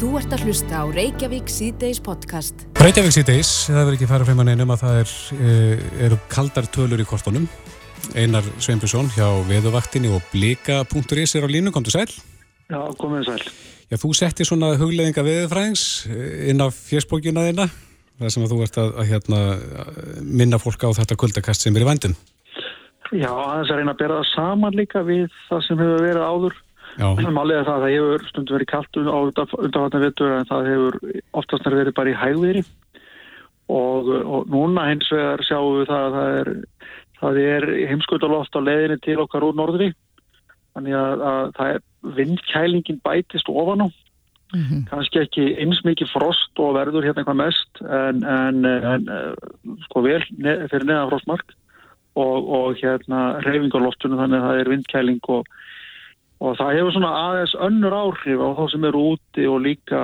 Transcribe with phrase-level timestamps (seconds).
[0.00, 2.62] Þú ert að hlusta á Reykjavík C-Days podcast.
[2.80, 6.68] Reykjavík C-Days, það verður ekki fara frem að neinum að það er, eh, eru kaldar
[6.72, 7.44] tölur í kortunum.
[8.16, 12.08] Einar Sveinbjörnsson hjá Veðuvaktinni og Blika.is er á línu, kom til sæl.
[12.72, 13.44] Já, komið sæl.
[13.92, 17.68] Já, þú setti svona hugleðinga veðufræðings eh, inn á fjersbókina þeina,
[18.16, 19.38] það sem að þú ert að, að hérna,
[20.24, 22.16] minna fólk á þetta kuldakast sem er í vandum.
[23.12, 26.58] Já, aðeins að reyna að bera það saman líka við það sem hefur verið áður
[26.98, 30.98] Málega það að það hefur stundu verið kallt á undanvartan vittur en það hefur
[31.38, 32.64] oftast verið bara í hægveri
[33.70, 36.52] og, og núna hins vegar sjáum við það að það er,
[37.20, 39.90] það er heimskutaloft á leðinni til okkar úr norðri.
[40.74, 41.82] Þannig að, að það er
[42.18, 43.88] vindkælingin bætist ofan á.
[44.50, 44.82] Mm -hmm.
[44.90, 49.04] kannski ekki eins mikið frost og verður hérna eitthvað mest en, en, en
[49.84, 51.52] sko vel fyrir neðan frostmark
[52.18, 55.46] og, og hérna reyfingarloftunum þannig að það er vindkæling og
[56.40, 60.02] og það hefur svona aðeins önnur áhrif á þá sem eru úti og líka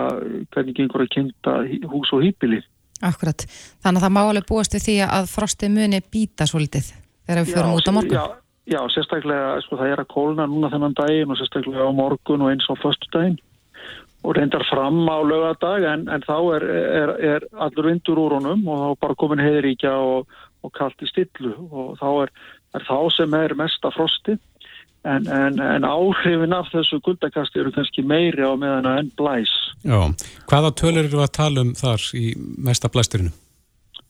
[0.53, 2.61] hvernig gengur að kynnta hús og hýpili.
[3.05, 3.45] Akkurat,
[3.85, 6.93] þannig að það má alveg búast við því að frostið muni býta svolítið
[7.27, 8.17] þegar við förum já, út á morgun.
[8.17, 8.25] Já,
[8.77, 12.53] já sérstaklega, sko, það er að kólna núna þennan daginn og sérstaklega á morgun og
[12.53, 13.41] eins á förstu daginn
[14.27, 16.65] og reyndar fram á lögadag en, en þá er,
[17.01, 20.27] er, er allur vindur úr honum og þá bara komin heiðríkja og,
[20.67, 22.33] og kallt í stillu og þá er,
[22.75, 24.41] er þá sem er mesta frostið
[25.07, 29.53] En, en, en áhrifin af þessu guldakasti eru kannski meiri á meðan enn blæs.
[29.87, 30.01] Já,
[30.51, 32.25] hvaða tölur eru að tala um þar í
[32.67, 33.31] mesta blæsturinu?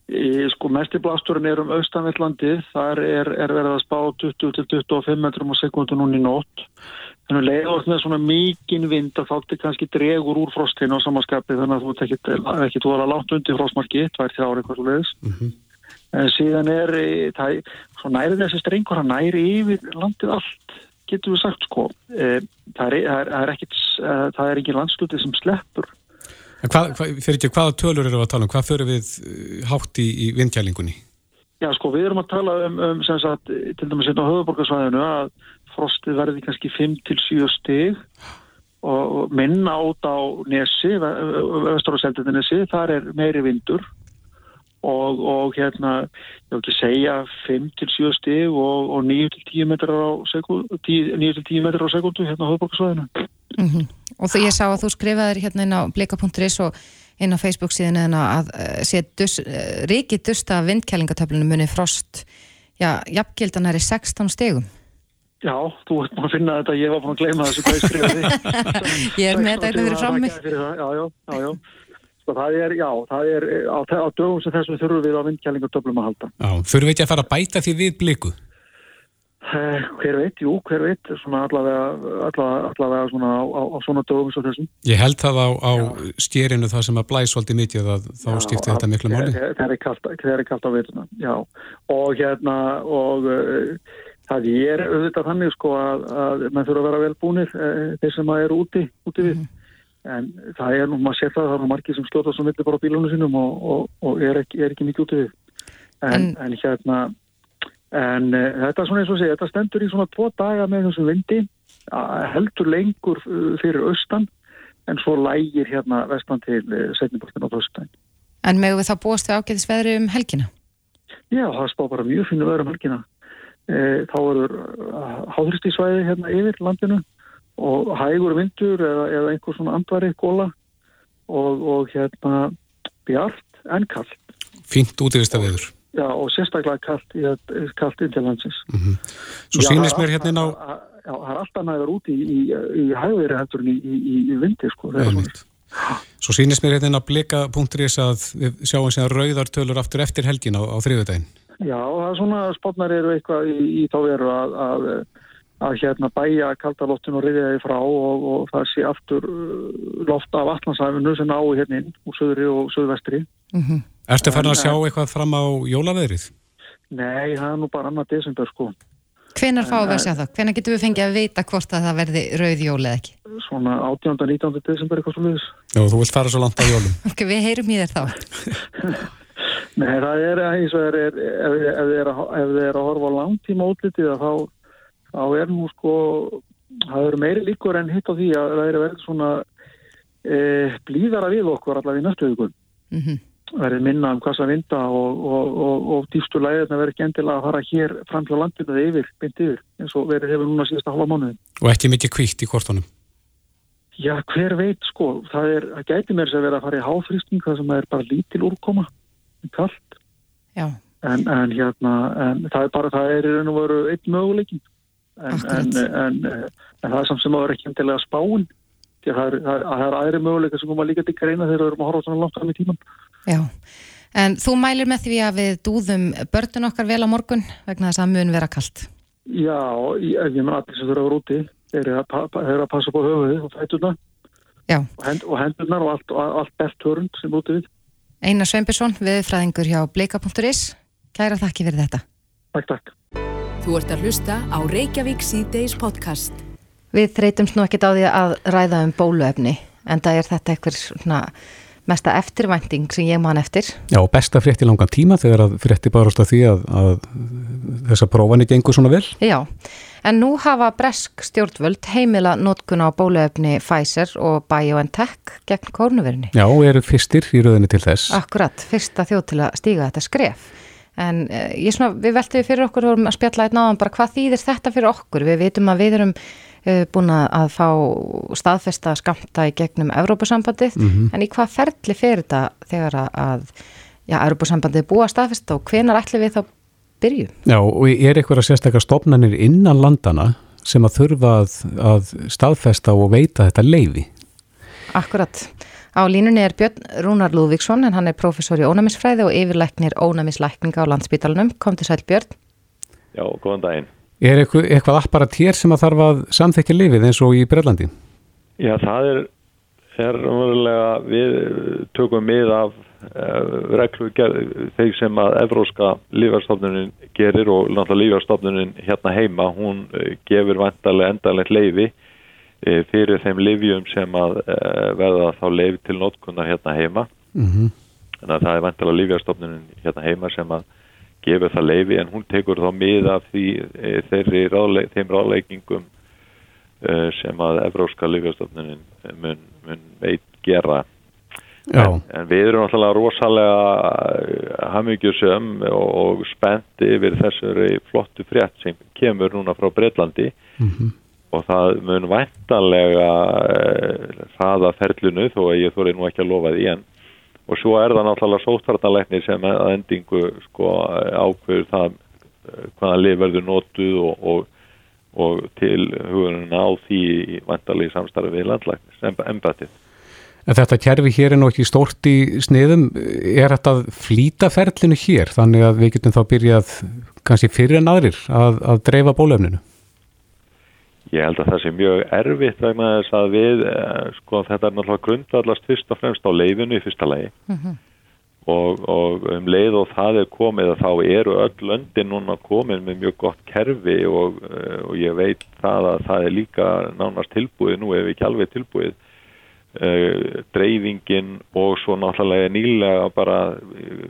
[0.07, 5.51] Í, sko, mesti blæsturinn er um austanvillandið, þar er, er verið að spá 20-25 metrum
[5.51, 6.65] á sekundu núni nótt.
[7.27, 11.57] Þannig að leiðast með svona mikinn vind að þátti kannski dregur úr frostinu á samanskapi
[11.59, 15.11] þannig að þú ert ekki, að láta undir frostmarki, tvær þrjári eitthvað svo leiðis.
[15.19, 15.51] Mm -hmm.
[16.15, 16.93] En síðan er,
[17.35, 17.57] það,
[17.99, 20.77] svo næri þessi strengur, hann næri yfir landið allt
[21.07, 22.39] getur við sagt sko e,
[22.77, 25.89] það er, er, er ekkit e, það er ekki landsluti sem sleppur
[26.63, 28.53] hvað, hvað, Fyrir ekki, hvaða tölur eru að tala um?
[28.53, 29.11] Hvað fyrir við
[29.69, 30.95] hátt í, í vindkjælingunni?
[31.63, 35.05] Já sko, við erum að tala um, um sem sagt, til dæmis hérna á höfuborgarsvæðinu
[35.05, 35.31] að
[35.73, 38.03] frostið verði kannski 5-7 stig
[38.87, 40.17] og minna át á
[40.49, 43.81] nesi, vestur á seldinni nesi, þar er meiri vindur
[44.83, 45.93] og, og hérna,
[46.47, 47.15] ég vil ekki segja
[47.47, 53.07] 5-7 stig og, og 9-10 metrar á sekundu 9-10 metrar á sekundu hérna á höfðborgarsvæðinu
[53.57, 53.85] mm -hmm.
[54.19, 56.75] Og þú, ég sá að þú skrifaði hérna inn á blika.is og
[57.19, 62.25] inn á Facebook síðan en að uh, sé dus, uh, ríkið dusta vindkælingatöflunum muni frost.
[62.79, 64.65] Já, jafngildan er í 16 stegum
[65.45, 65.53] Já,
[65.85, 68.21] þú ert búin að finna þetta, ég var búin að gleyma þessu hvað ég skrifaði.
[69.21, 71.05] Ég er með þetta fyrir frammi Já, já, já,
[71.43, 71.51] já
[72.27, 75.99] Sko það er, já, það er á, á dögum sem þessum þurfum við á vindkjælingartöflum
[76.01, 76.27] að halda.
[76.35, 78.31] Já, þurfum við ekki að fara að bæta því við bliku?
[79.47, 81.85] Eh, hver veit, jú, hver veit, svona allavega,
[82.27, 84.67] allavega, allavega svona á, á, á svona dögum sem þessum.
[84.89, 85.71] Ég held það á, á
[86.19, 89.31] stjérinu það sem að blæs svolítið mikið að þá skipti þetta miklu máli.
[89.61, 91.33] Það er kallt, á veituna, já.
[91.95, 97.05] Og hérna, og uh, það er auðvitað þannig sko að, að mann þurfa að vera
[97.05, 99.39] velbúnir uh, þeir sem að eru úti, úti við.
[99.39, 99.56] Mm
[100.07, 102.65] en það er nú, maður sér það, það er nú margir sem slóta sem vilja
[102.67, 105.27] bara á bílunum sínum og, og, og er, ekki, er ekki mikið út í því
[106.07, 106.97] en, en, en hérna
[107.97, 110.89] en uh, þetta er svona eins og segja, þetta stendur í svona tvo daga með
[110.89, 111.39] þessum vindi
[112.33, 114.27] heldur lengur uh, fyrir austan
[114.87, 117.91] en svo lægir hérna vestan til uh, setnibortin á þaustæn
[118.47, 120.45] En með við þá búast við ágæðis veðri um helgina?
[121.33, 122.99] Já, það spá bara mjög finu veðri um helgina.
[123.67, 124.59] Þá eru
[125.35, 127.01] háðuristísvæði hérna yfir landinu
[127.57, 130.51] og hægur vindur eða, eða einhver svona andvari góla
[131.27, 132.51] og, og hérna
[133.07, 134.13] bjart en kallt.
[134.67, 135.71] Fínt útivista viður.
[135.97, 137.17] Já og sérstaklega kallt,
[137.79, 138.57] kallt inn til landsins.
[138.69, 138.95] Mm -hmm.
[139.49, 140.47] Svo sínist mér hérna inn á...
[141.07, 142.39] Já, það er alltaf næður úti í, í,
[142.83, 143.75] í hægveri hættur í,
[144.31, 144.91] í vindi sko.
[146.19, 150.63] Svo sínist mér hérna á blika.is að við sjáum sér rauðartölur aftur eftir helgin á,
[150.67, 151.25] á þriðudaginn.
[151.63, 154.81] Já, það er svona spotnar eru eitthvað í þá veru að, að
[155.63, 160.35] að hérna bæja kaldalóttin og riðja því frá og, og það sé aftur uh, loft
[160.37, 163.23] af allansæfinu sem ái hérna inn úr söðri og söðvestri
[163.53, 163.81] mm -hmm.
[164.07, 165.43] Erstu færðin að sjá eitthvað fram á
[165.73, 166.29] jólaveðrið?
[166.89, 168.71] Nei, það er nú bara annar desember sko
[169.37, 170.33] Hvenar fáum við að sjá það?
[170.35, 173.13] Hvenar getum við fengið að vita hvort að það verði rauð jól eða ekki?
[173.49, 174.17] Svona 18.
[174.25, 174.61] 19.
[174.69, 177.69] desember eitthvað svo leiðis Já, þú vilt fara svo langt á jólum Ok, við heyrum
[177.69, 178.01] í þér þá
[179.77, 184.31] Nei, það er eins og er, ef þið er að horfa á langtíma útlitið þá
[185.17, 185.93] þá er nú sko
[186.85, 189.29] það eru meiri líkur en hitt á því að það eru verið svona
[190.23, 190.37] e,
[190.89, 193.17] blíðara við okkur allavega í næstu viku mm -hmm.
[193.63, 197.37] verið minna um hvað það vinda og, og, og, og dýfstu læðina verið ekki endilega
[197.37, 200.67] að fara hér fram til landinu eða yfir, beint yfir eins og verið hefur núna
[200.69, 202.85] síðasta halva mánuði Og ekki mikið kvíkt í kortunum?
[203.97, 206.85] Já, hver veit sko, það er, það gæti mér sem að vera að fara í
[206.85, 208.83] háfrýsting það sem er bara lítil úrkoma,
[209.55, 209.97] kallt.
[210.53, 210.67] Já.
[211.01, 214.61] En, en hérna, en það er bara, það er í raun og veru einn möguleikin.
[215.17, 216.17] En, en, en,
[216.83, 218.47] en það er samt sem að vera ekki endilega spáinn.
[219.01, 221.47] Því að það er, það er, það er aðri möguleika sem koma líka til greina
[221.47, 222.79] þegar við erum að horfa svona langt fram í tíman.
[223.27, 223.39] Já,
[224.23, 228.03] en þú mælir með því að við dúðum börnun okkar vel á morgun vegna þess
[228.03, 228.87] að mun vera kallt.
[229.27, 229.61] Já,
[230.01, 231.39] ég, ég menn allir sem þurfa að vera úti
[231.77, 233.93] eru að, er að passa på höfuðið og fætuna
[234.75, 237.71] og, hend, og hendurnar og allt, allt belthörund sem úti við.
[238.23, 240.61] Einar Sveinbjörnsson, viðfræðingur hjá bleika.is.
[241.15, 242.03] Kæra þakki fyrir þetta.
[242.55, 242.96] Takk, takk.
[243.67, 246.31] Þú ert að hlusta á Reykjavík C-Days podcast.
[246.95, 249.51] Við þreytumst nú ekkit á því að ræða um bóluefni
[249.83, 251.17] en það er þetta eitthvað svona
[251.91, 253.67] mesta eftirvænting sem ég man eftir.
[253.91, 256.93] Já, besta frétt í langan tíma þegar að frétti barast af því að, að
[257.89, 259.03] þessa prófani gengur svona vel.
[259.19, 259.41] Já,
[260.07, 266.31] en nú hafa bresk stjórnvöld heimila nótkun á bóluefni Pfizer og BioNTech gegn kórnuverinu.
[266.31, 268.15] Já, og eru fyrstir í rauninni til þess.
[268.15, 270.47] Akkurat, fyrsta þjóð til að stíga þetta skref.
[270.97, 274.43] En uh, svona, við veltum við fyrir okkur að spjalla einn á bara hvað þýðir
[274.43, 275.25] þetta fyrir okkur?
[275.27, 276.13] Við vitum að við erum
[276.91, 277.67] búin að fá
[278.35, 281.09] staðfesta skamta í gegnum Európusambandið, mm -hmm.
[281.13, 283.45] en í hvað ferli fyrir þetta þegar að
[284.81, 286.41] er búið að staðfesta og hvenar ætlum við þá
[287.03, 287.29] byrju?
[287.45, 290.27] Já, og er eitthvað að sérstaklega stofnanir innan landana
[290.67, 291.57] sem að þurfa að,
[291.91, 294.05] að staðfesta og veita þetta leiði?
[294.97, 295.43] Akkurat.
[295.97, 300.85] Á línunni er Björn Rúnar Lúðvíksson, en hann er professor í ónæmisfræði og yfirleiknir ónæmislækninga
[300.85, 301.55] á landsbítalunum.
[301.57, 302.35] Kom til sæl Björn.
[303.17, 303.87] Já, góðan daginn.
[304.21, 307.89] Er eitthvað, eitthvað apparat hér sem að þarf að samþekja lifið eins og í Brellandi?
[308.61, 309.21] Já, það er,
[310.05, 311.35] er umverulega, við
[311.97, 314.11] tökum mið af uh, reglu
[314.77, 321.15] þeir sem að Evróska lífarstofnunin gerir og náttúrulega lífarstofnunin hérna heima, hún uh, gefur vantarlega
[321.15, 322.06] endarlegt leifi uh,
[322.61, 324.39] fyrir þeim livjum sem að
[324.97, 327.07] verða þá leifi til notkunnar hérna heima.
[327.33, 327.69] Mm -hmm.
[328.27, 330.63] Að það er vantarlega lífarstofnunin hérna heima sem að
[331.27, 335.87] gefur það leifi en hún tekur þá mið af því e, þeirri ráðleik, þeim ráðleikingum
[336.81, 338.83] e, sem að Evróska lífjastofnunin
[339.21, 340.83] mun, mun veit gera
[341.73, 343.57] en, en við erum alltaf rosalega
[344.21, 344.37] e,
[344.75, 350.95] hafmyggjusum og, og spenti yfir þessari flottu frétt sem kemur núna frá Breitlandi mm -hmm.
[351.35, 353.07] Og það mun væntanlega
[354.37, 356.85] hraða ferlunu þó að ég þóri nú ekki að lofa því en
[357.47, 360.75] og svo er það náttúrulega sóttartanleikni sem að endingu sko
[361.15, 364.71] ákveður það eh, hvaða lið verður nótuð og, og,
[365.17, 367.03] og til hugurinn á því
[367.47, 369.71] vantarlegi samstarfi við landlæknis, embatið.
[370.47, 374.95] En þetta kerfi hér er nú ekki stórt í sniðum, er þetta að flýta ferlinu
[374.99, 376.75] hér þannig að við getum þá byrjað
[377.27, 379.59] kannski fyrir en aðrir að, að dreifa bólefninu?
[381.15, 384.73] Ég held að það sé mjög erfitt vegna þess að við, eh, sko þetta er
[384.75, 387.77] náttúrulega grundvallast fyrst og fremst á leiðinu í fyrsta leiði mm -hmm.
[388.55, 392.83] og, og um leið og það er komið að þá eru öll löndin núna komið
[392.83, 396.67] með mjög gott kerfi og, eh, og ég veit það að það er líka
[396.99, 398.93] nánast tilbúið nú ef ekki alveg tilbúið
[399.81, 403.57] uh, dreifingin og svo náttúrulega nýlega bara,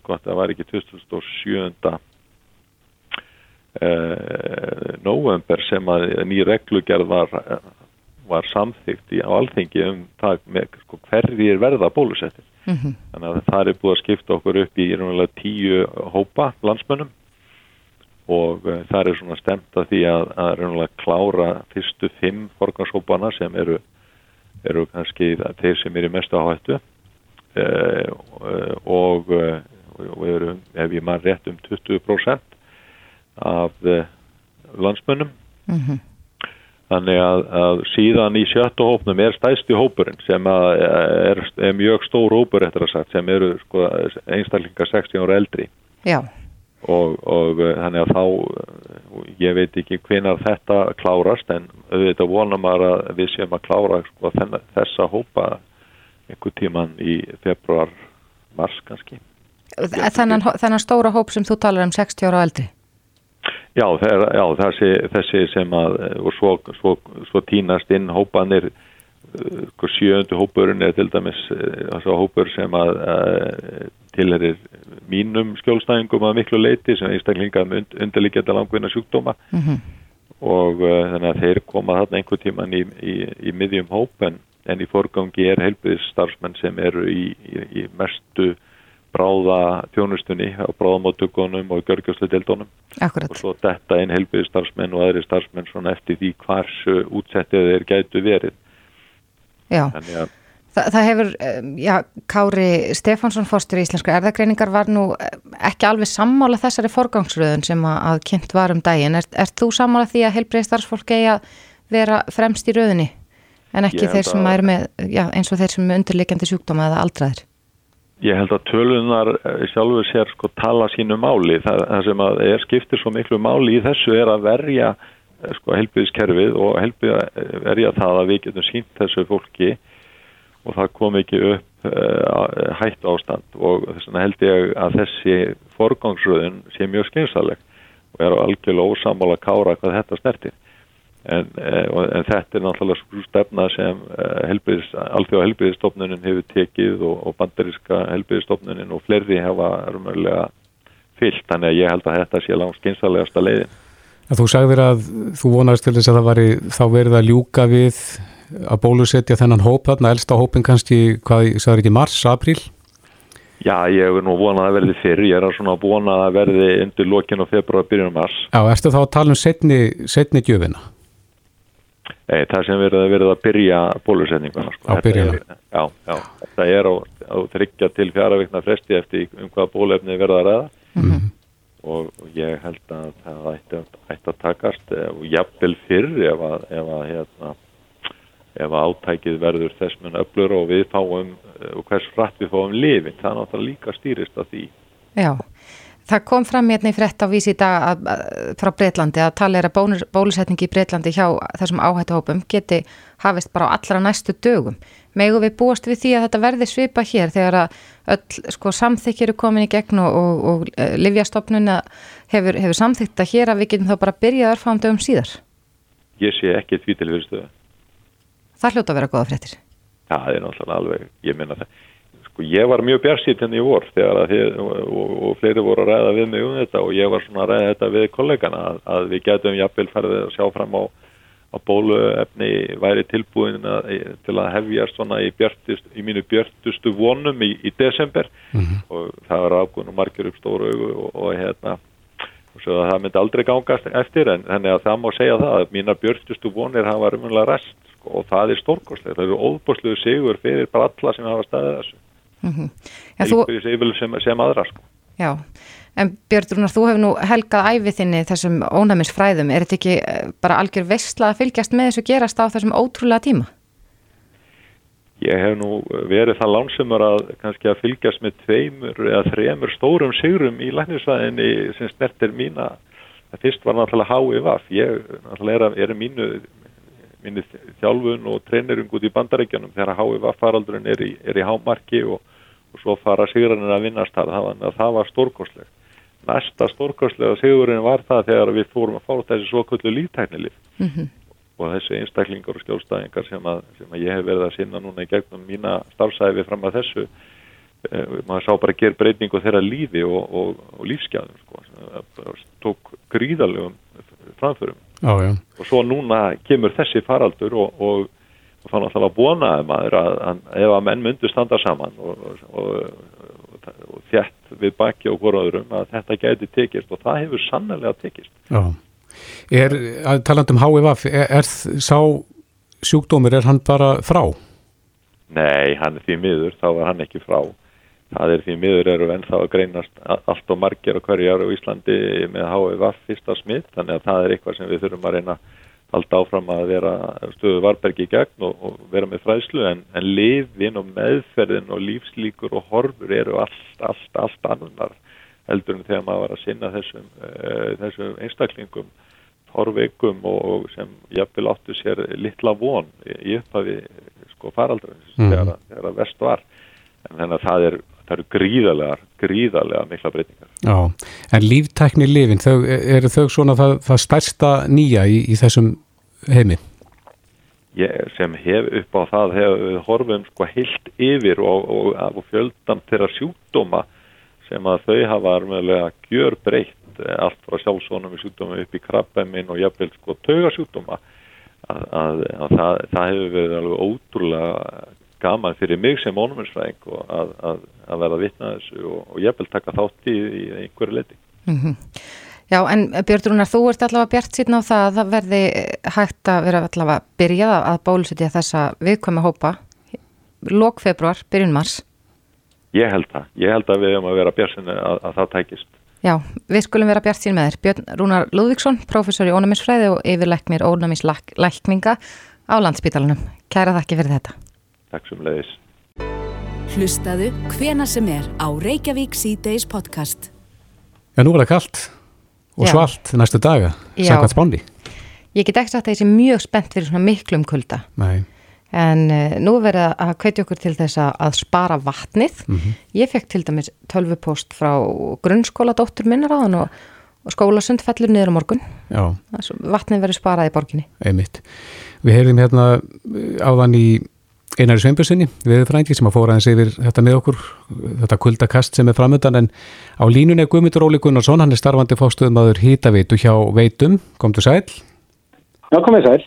[0.04, 2.07] gott það var ekki 2007 Uh,
[5.04, 7.34] november sem að ný reglugerð var,
[8.28, 12.46] var samþygt í álþengi um það með sko, hverjir verða bólusettir.
[12.68, 12.96] Mm -hmm.
[13.12, 14.88] þannig að það er búið að skipta okkur upp í
[15.42, 17.10] tíu hópa landsmönnum
[18.28, 23.56] og uh, það er svona stemt að því að, að klára fyrstu fimm forganshópana sem
[23.56, 23.80] eru,
[24.64, 26.80] eru kannski þeir sem eru mest áhættu.
[27.58, 28.12] Uh,
[28.86, 29.32] og
[29.98, 32.57] við erum, ef ég maður rétt um 20%
[33.38, 34.06] af uh,
[34.78, 35.30] landsmönnum.
[35.66, 36.00] Mm -hmm.
[36.88, 42.32] þannig að, að síðan í sjöttu hópnum er stæsti hópurinn sem er, er mjög stór
[42.32, 43.90] hópur eftir að sagt sem eru sko,
[44.32, 45.68] einstaklingar 60 ára eldri.
[46.88, 48.24] Og, og uh, þannig að þá
[49.40, 54.32] ég veit ekki hvenar þetta klárast en auðvitað vonum að við séum að klára sko,
[54.40, 55.60] þenn, þessa hópa
[56.30, 57.92] einhver tíman í februar
[58.56, 59.20] mars kannski.
[59.76, 62.70] Þannig, þannig stóra hóp sem þú talar um 60 ára eldri
[63.78, 66.96] Já, þeir, já þessi, þessi sem að og svo, svo,
[67.30, 72.94] svo tínast inn hópanir uh, sko, sjöndu hópurinn er til dæmis uh, hópur sem að
[72.98, 73.86] uh,
[74.18, 74.58] tilherir
[75.12, 79.80] mínum skjólstæðingum að miklu leiti sem einstaklingar með undirliggjanda langvinna sjúkdóma mm -hmm.
[80.42, 83.16] og uh, þannig að þeir koma þarna einhver tíman í, í,
[83.50, 87.30] í miðjum hópen en í forgangi er heilbyrðisstarfsmenn sem eru í,
[87.72, 88.56] í mestu
[89.18, 89.60] bráða
[89.98, 92.70] þjónustunni á bráðamóttökunum og görgjörslu deildónum
[93.02, 93.34] Akkurat.
[93.34, 97.88] og svo þetta einn helbiði starfsmenn og aðri starfsmenn svona eftir því hvers útsettið þeir
[97.90, 98.58] gætu verið
[99.68, 99.90] Já,
[100.78, 101.30] Þa, það hefur,
[101.82, 101.94] já,
[102.30, 105.08] Kári Stefánsson fórstur í Íslenska erðagreiningar var nú
[105.58, 109.18] ekki alveg sammála þessari forgangsröðun sem að, að kynnt var um daginn.
[109.18, 111.50] Er, er þú sammála því að heilbreyð starfsfólk eigi að
[111.98, 113.08] vera fremst í röðunni
[113.74, 117.02] en ekki þeir sem er með, já, eins og þeir sem er undirleikjandi sjúkdóma eða
[117.08, 117.42] aldraðir?
[118.26, 121.60] Ég held að tölunar eh, sjálfur sér sko tala sínu máli.
[121.62, 125.54] Það, það sem að er skiptir svo miklu máli í þessu er að verja eh,
[125.60, 129.76] sko helbiðiskerfið og helbiða eh, verja það að við getum sínt þessu fólki
[130.68, 135.36] og það kom ekki upp uh, hætt ástand og þess vegna held ég að þessi
[135.78, 137.62] forgangsröðun sé mjög skeinsaleg
[138.18, 140.56] og er algjörlega ósamála kára hvað þetta snertir
[141.28, 147.36] en, uh, en þetta er náttúrulega stefna sem uh, alþjóða helbiðistofnunin hefur tekið og, og
[147.42, 150.48] bandaríska helbiðistofnunin og fleiri hefa rumörlega
[151.18, 153.76] fyllt, þannig að ég held að þetta sé langt skeinsalegasta leiðin.
[154.28, 155.06] Þú sagðir að
[155.40, 158.02] þú vonaðist til þess að það var í, þá verið að ljúka við
[158.68, 162.58] að bólusetja þennan hóp þarna, elsta hópin kannski, hvað, sagði ekki, mars, april?
[163.66, 167.10] Já, ég er nú vonað að verði fyrr, ég er svona vonað að verði undir
[167.10, 168.36] lokin og februar byrjunum mars.
[168.52, 169.80] Já, erstu þá að tala um setni,
[170.12, 170.84] setni gjöfina?
[172.28, 174.74] Nei, það sem verið að verið að byrja bólusetninguna.
[174.76, 174.88] Sko.
[174.92, 175.58] Á byrjuna?
[175.72, 176.16] Já, já,
[176.56, 176.94] það er á,
[177.28, 180.70] á tryggja til fjara vikna fresti eftir um hvaða bólefni verða að ræða.
[180.96, 181.30] Mm -hmm.
[181.88, 186.88] Og ég held að það ætti, ætti að takast og jafnvel fyrr ef að, ef
[186.98, 187.54] að hérna,
[188.58, 192.74] ef átækið verður þess mun öflur og við fáum eh, og hvers frætt við fáum
[192.74, 194.70] lifin, það er náttúrulega líka stýrist af því.
[195.18, 195.32] Já,
[196.08, 198.04] það kom fram hérna í frett á vísi í dag
[198.60, 201.26] frá Breitlandi að tala er að bólusetningi í Breitlandi hjá
[201.60, 202.84] þessum áhættuhópum geti
[203.24, 204.78] hafist bara á allra næstu dögum.
[205.18, 207.78] Megu við búast við því að þetta verði svipa hér þegar að
[208.14, 211.80] öll sko, samþykjir er komin í gegn og, og, og uh, Livjastofnuna
[212.34, 215.32] hefur, hefur samþykta hér að við getum þá bara byrjað örfam dögum síðar?
[216.22, 217.48] Ég sé ekki því til fyrirstöðu.
[218.58, 219.58] Það hljóta að vera goða fréttir.
[220.08, 221.82] Já, það er náttúrulega alveg, ég minna það.
[222.38, 225.82] Sko ég var mjög björnsýtt henni í vor þegar að þið og, og fleiri voru
[225.82, 228.60] að ræða við mig um þetta og ég var svona að ræða þetta við kollegana
[228.68, 230.82] að, að við getum jafnvel ferðið að sjá fram á
[231.58, 233.90] að bóluefni væri tilbúin að,
[234.28, 238.30] til að hefjast svona í, björtust, í mínu björtustu vonum í, í desember.
[238.54, 238.80] Mm -hmm.
[238.94, 241.80] og það var ákvönd og margir upp stóru augu og, og hérna
[242.54, 245.54] og svo að það myndi aldrei gangast eftir en þannig að það má segja það
[245.58, 250.38] að mína björtustu vonir hafa umhverjulega rest og það er stórkostlega, það eru óbúrsluðu sigur
[250.38, 252.06] fyrir bara alla sem hafa staðið þessu
[252.44, 252.70] mm -hmm.
[253.32, 254.00] þú...
[254.00, 254.82] sem, sem aðra sko.
[255.18, 255.38] Já,
[255.98, 260.60] en Björn þú hefur nú helgað æfið þinni þessum ónæmisfræðum, er þetta ekki eh, bara
[260.62, 263.46] algjör vestla að fylgjast með þessu gerast á þessum ótrúlega tíma?
[265.26, 270.14] Ég hef nú verið það lánsumur að kannski að fylgjast með tveimur eða þremur stórum
[270.14, 272.76] sigurum í læknisvæðinni sem snertir mína
[273.32, 274.94] það fyrst var náttúrulega HIVF ég
[275.26, 276.28] náttúrulega er, er mínu
[277.24, 277.44] minni
[277.82, 282.22] þjálfun og treynirung út í bandaríkjanum þegar HVF faraldurinn er í, er í hámarki og,
[282.74, 285.74] og svo fara sigurinn að vinnast þar, það, það var stórkosleg
[286.28, 291.08] næsta stórkoslega sigurinn var það þegar við fórum að fá þessi svokvöldu líftæknilif mm -hmm.
[291.58, 295.06] og þessi einstaklingar og skjólstæðingar sem, að, sem að ég hef verið að sinna núna
[295.06, 297.08] í gegnum mína starfsæfi fram að þessu
[297.92, 301.56] eh, maður sá bara að gera breytingu þeirra lífi og, og, og lífsgjæðum sko.
[302.62, 303.74] tók gríðalegum
[304.40, 305.34] framförum Já, já.
[305.60, 308.08] og svo núna kemur þessi faraldur og, og,
[308.66, 314.02] og þá náttúrulega búnaði maður að, að ef að menn myndu standa saman og, og
[314.10, 318.64] þjætt við baki og hvoraðurum að þetta gæti tekist og það hefur sannlega tekist Já,
[319.52, 319.78] er,
[320.26, 322.00] taland um HIVF er, er sá
[322.86, 324.24] sjúkdómir, er hann bara frá?
[325.34, 327.42] Nei, hann er því miður, þá var hann ekki frá
[328.16, 331.54] það er því miður eru en þá að greinast allt og margir og hverjar á
[331.54, 331.98] Íslandi
[332.32, 335.38] með HVF fyrsta smitt þannig að það er eitthvað sem við þurfum að reyna
[335.96, 336.94] alltaf áfram að vera
[337.38, 341.84] stöðu varbergi í gegn og, og vera með fræslu en, en lifin og meðferðin og
[341.84, 344.96] lífslíkur og horfur eru allt, allt, allt annar
[345.48, 348.90] heldur en þegar maður var að sinna þessum, uh, þessum einstaklingum
[349.56, 353.80] horfeikum og, og sem jafnvel áttu sér litla von í upphafi
[354.36, 355.30] sko faraldurins mm.
[355.32, 356.44] þegar, þegar að vest var
[357.08, 360.50] en þannig að það er það eru gríðarlega, gríðarlega mikla breytingar.
[360.64, 360.78] Já,
[361.38, 362.56] en líftækni lifin, þau,
[362.98, 365.76] eru þau svona það, það stærsta nýja í, í þessum
[366.32, 366.58] heimi?
[367.78, 372.82] Ég sem hef upp á það hefur horfum sko heilt yfir og, og, og fjöldan
[372.90, 373.84] þeirra sjúkdóma
[374.48, 379.52] sem að þau hafa armöðulega gjör breytt allt frá sjálfsónum í sjúkdóma upp í krabbæmin
[379.54, 380.98] og jafnvel sko taugasjúkdóma
[381.68, 384.56] að, að, að það, það hefur verið alveg ótrúlega
[385.24, 389.38] gaman fyrir mig sem ónuminsfræðing að, að, að vera að vitna þessu og, og ég
[389.38, 391.20] vil taka þátt í, í einhverju leti.
[391.48, 391.76] Mm -hmm.
[392.48, 395.42] Já, en Björn Rúnar, þú ert allavega bjart síðan á það að það verði
[395.98, 399.58] hægt að vera allavega byrjað að bólusetja þessa viðkvæmi hópa
[400.48, 401.82] lók februar, byrjun mars.
[402.76, 403.28] Ég held það.
[403.42, 405.70] Ég held að við erum að vera bjart síðan að, að það tækist.
[406.06, 406.14] Já,
[406.48, 407.62] við skulum vera bjart síðan með þér.
[407.66, 413.24] Björn Rúnar Lúðvíksson, professor í ónæmisfræði og yfirleiknir ónæmislækninga á landsbítalunum.
[413.52, 414.47] Kæra þakki fyrir þetta.
[414.94, 415.50] Takk sem leiðis.
[416.78, 420.30] Hlustaðu hvena sem er á Reykjavík C-Days podcast.
[421.18, 421.80] Já, nú var það kallt
[422.58, 422.72] og Já.
[422.74, 424.60] svalt næstu daga, samkvæmt spándi.
[425.38, 427.84] Ég get ekki sagt að ég sé mjög spennt fyrir svona miklum kulda.
[428.00, 428.24] Nei,
[428.76, 432.42] En uh, nú verða að hvetja okkur til þess að, að spara vatnið.
[433.00, 434.74] Ég fekk til dæmis tölvupost frá
[435.24, 436.74] grunnskóla dóttur minnar á þann og,
[437.24, 438.60] og skólasund fellur niður á morgun.
[438.92, 439.06] já,
[439.38, 440.84] Þess- Vatnið verður sparað í borginni.
[441.00, 441.40] einmitt.
[442.04, 443.86] Við heyrðum hérna uh, áðan í
[444.58, 447.36] Einari Sveinbjörnssoni, viðfrængi sem að fóra aðeins yfir þetta með okkur,
[448.02, 449.50] þetta kuldakast sem er framöndan en
[450.02, 454.66] á línunni er Guðmundur Óli Gunnarsson, hann er starfandi fóstuðmaður hýtaveitu hjá Veitum, komdu sæl.
[455.70, 456.26] Já, komið sæl.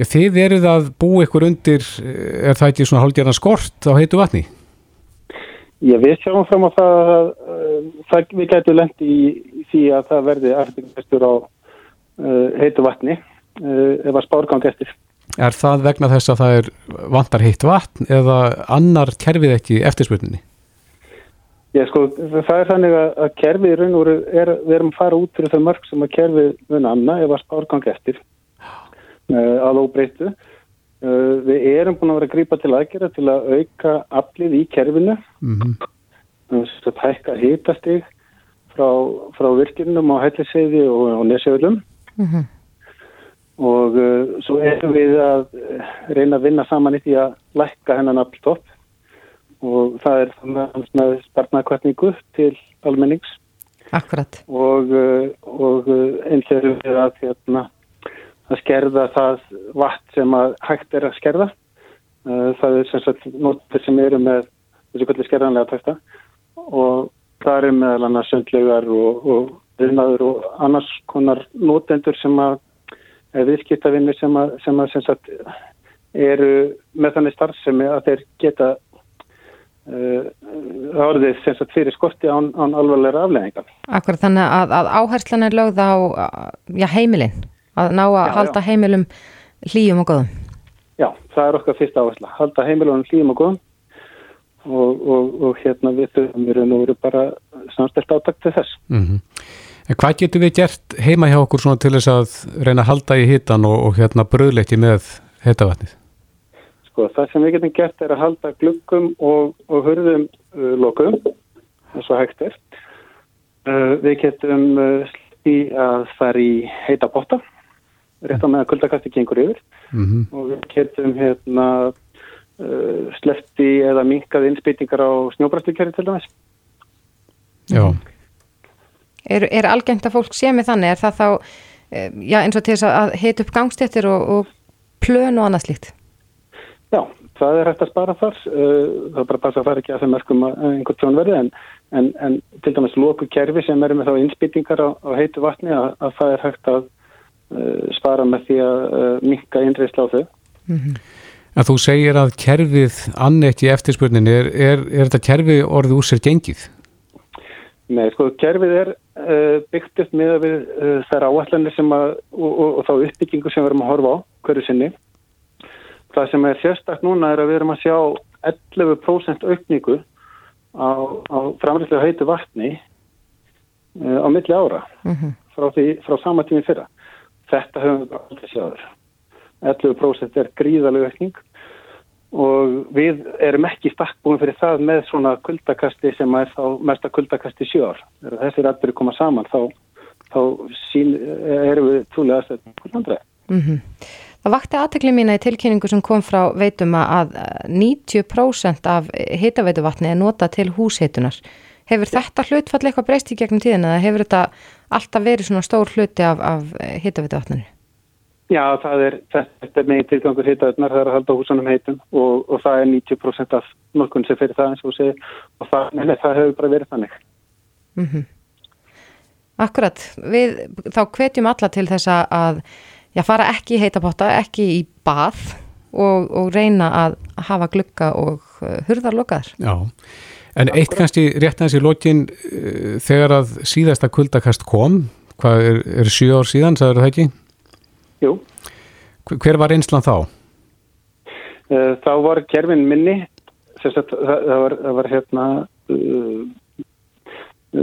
[0.00, 3.92] Já, þið eruð að búa ykkur undir, eh, er það ekki svona hálfgerðan skort á
[3.92, 4.46] heitu vatni?
[5.84, 10.12] Ég við sjáum fram á það að uh, það, við gætu lendi í, því að
[10.14, 14.96] það verði afhengistur á uh, heitu vatni uh, ef að spárgang eftir.
[15.40, 16.68] Er það vegna þess að það er
[17.10, 18.38] vantar heitt vatn eða
[18.70, 20.42] annar kerfið ekki eftirspurninni?
[21.74, 24.98] Ég sko, það er þannig að, kerfið í raun og veru er, við erum að
[25.00, 28.20] fara út fyrir þau mörg sem að kerfið mun anna ef að spárgang eftir
[29.34, 30.30] uh, að óbreytu.
[31.04, 34.62] Uh, við erum búin að vera að grípa til aðgerða til að auka aflið í
[34.76, 35.18] kerfinu.
[35.42, 35.74] Mm
[36.52, 38.04] þess að hækka hitastig
[38.74, 38.88] frá,
[39.36, 41.82] frá virkinum á helliseiði og, og nesjöflum
[42.14, 42.44] Mm
[43.58, 47.98] og uh, svo erum við að uh, reyna að vinna saman í því að lækka
[48.00, 48.64] hennan afltopp
[49.64, 52.50] og það er þannig með spartnaðkvætningu til
[52.84, 53.30] almennings
[53.94, 54.40] Akkurat.
[54.48, 57.66] og, uh, og uh, eins erum við að, hérna,
[58.50, 59.44] að skerða það
[59.84, 61.50] vatn sem að hægt er að skerða.
[62.24, 64.48] Uh, það er sem sagt notur sem eru með
[64.94, 65.98] þessu kvöldi skerðanlega tækta
[66.64, 67.10] og
[67.44, 72.60] það er meðal annars söndlegar og, og og annars konar notendur sem að
[73.34, 75.30] viðskiptavinnir sem að sem, að, sem sagt,
[76.14, 76.50] eru
[76.94, 78.68] með þannig starfsemi að þeir geta
[79.90, 80.28] uh,
[81.08, 83.66] orðið sem sagt fyrir skorti án, án alvarlega afleðingar.
[83.88, 85.92] Akkurat þannig að, að áherslan er lögð á
[86.70, 87.44] já, heimilin.
[87.74, 88.34] Að ná að Já, já.
[88.38, 89.06] halda heimilum
[89.72, 90.32] hlýjum og góðum.
[91.02, 92.34] Já, það er okkar fyrsta áhersla.
[92.38, 93.62] Halda heimilunum hlýjum og góðum
[94.64, 97.24] og, og, og hérna við þurfum við nú bara
[97.74, 98.78] samstelt átakt til þess.
[98.88, 99.18] -hmm.
[99.84, 103.26] En hvað getur við gert heima hjá okkur til þess að reyna að halda í
[103.28, 105.10] hitan og, og hérna bröðleikti með
[105.44, 105.92] heitavatnið?
[106.88, 110.24] Sko, það sem við getum gert er að halda gluggum og, og hurðum
[110.56, 111.18] uh, lokum,
[111.92, 112.56] eins og hægt er.
[113.68, 115.12] Uh, við getum uh,
[115.44, 117.42] í að fara í heita botta,
[118.24, 119.60] rétt á meðan kuldakasti gengur yfir
[119.94, 126.26] Mm og við getum hérna uh, slefti eða minkað innspýtingar á snjóbrastukerri til dæmis.
[127.70, 127.92] Já,
[129.24, 130.94] Er, er algengt að fólk sé með þannig?
[130.94, 131.28] Er það þá,
[131.90, 134.50] eh, já eins og til þess að hita upp gangstéttir og, og
[135.04, 135.92] plön og annað slíkt?
[136.92, 137.00] Já,
[137.38, 138.40] það er hægt að spara þar.
[138.46, 138.84] Uh,
[139.14, 141.38] það er bara að passa að fara ekki að þeim merkum að einhvern tjón verði
[141.40, 141.50] en,
[141.98, 145.74] en, en til dæmis loku kerfi sem eru með þá innspýtingar á, á heitu vatni
[145.74, 150.12] að, að það er hægt að uh, spara með því að uh, minka innreysla á
[150.14, 150.24] þau.
[151.54, 156.08] en þú segir að kerfið ann ekki eftirspurninni, er, er, er þetta kerfi orðið úr
[156.08, 156.68] sér gengið?
[157.92, 162.46] Nei, sko, kerfið er uh, byggt upp með við uh, þær áallanir sem að, og,
[162.48, 164.16] og, og þá uppbyggingu sem við erum að horfa á
[164.48, 164.88] hverju sinni.
[166.16, 167.96] Það sem er sérstakt núna er að við erum að sjá
[168.48, 170.88] 11% aukningu á,
[171.28, 176.88] á framræslega heitu vatni uh, á milli ára frá, því, frá sama tími fyrra.
[177.52, 178.86] Þetta höfum við aldrei sjáður.
[179.74, 181.36] 11% er gríðalega aukning
[182.34, 187.68] og við erum ekki stakkbúin fyrir það með svona kuldakasti sem er þá mesta kuldakasti.
[187.70, 188.02] Þegar
[188.42, 189.60] þessir allir koma saman þá,
[190.34, 190.40] þá
[190.90, 191.14] sín,
[191.70, 193.26] erum við trúlega aðstöðum hverjandræði.
[193.48, 193.60] Mm
[194.44, 197.38] Það vakti aðtekli mína í tilkynningu sem kom frá veitum að að
[197.72, 199.06] 90% af
[199.40, 201.38] hitaveituvatni er nota til húshitunar.
[201.88, 204.42] Hefur þetta hlutfall eitthvað breyst í gegnum tíðina eða hefur þetta
[204.98, 207.64] alltaf verið svona stór hluti af, af hitaveituvatninu?
[208.52, 212.42] Já, það er, þetta er megin tilgangur hitaðunar, það er að halda húsanum heitum og,
[212.52, 215.22] og það er 90% af nokkunn sem fyrir það eins og þú segir
[215.64, 217.14] og það, nei, það hefur bara verið þannig.
[218.00, 218.24] Mm
[219.64, 220.56] Akkurat, við
[220.90, 222.62] þá hvetjum alla til þess að-
[223.14, 225.54] já, fara ekki í heitapotta, ekki í bað
[225.94, 229.52] og, og reyna að hafa glugga og uh, hurðar lokaðar.
[229.62, 229.86] Já,
[230.58, 235.04] en eitt kannski rétt aðeins í lokin uh, þegar að síðasta kuldakast kom,
[235.38, 237.28] hvað er, er sjö ár síðan, sagður það ekki?
[238.24, 238.38] Jú.
[239.30, 240.26] Hver var einslan þá?
[241.72, 243.18] Uh, þá var kerfin minni,
[243.80, 245.44] sagt, það, það, var, það var hérna
[245.92, 246.42] uh,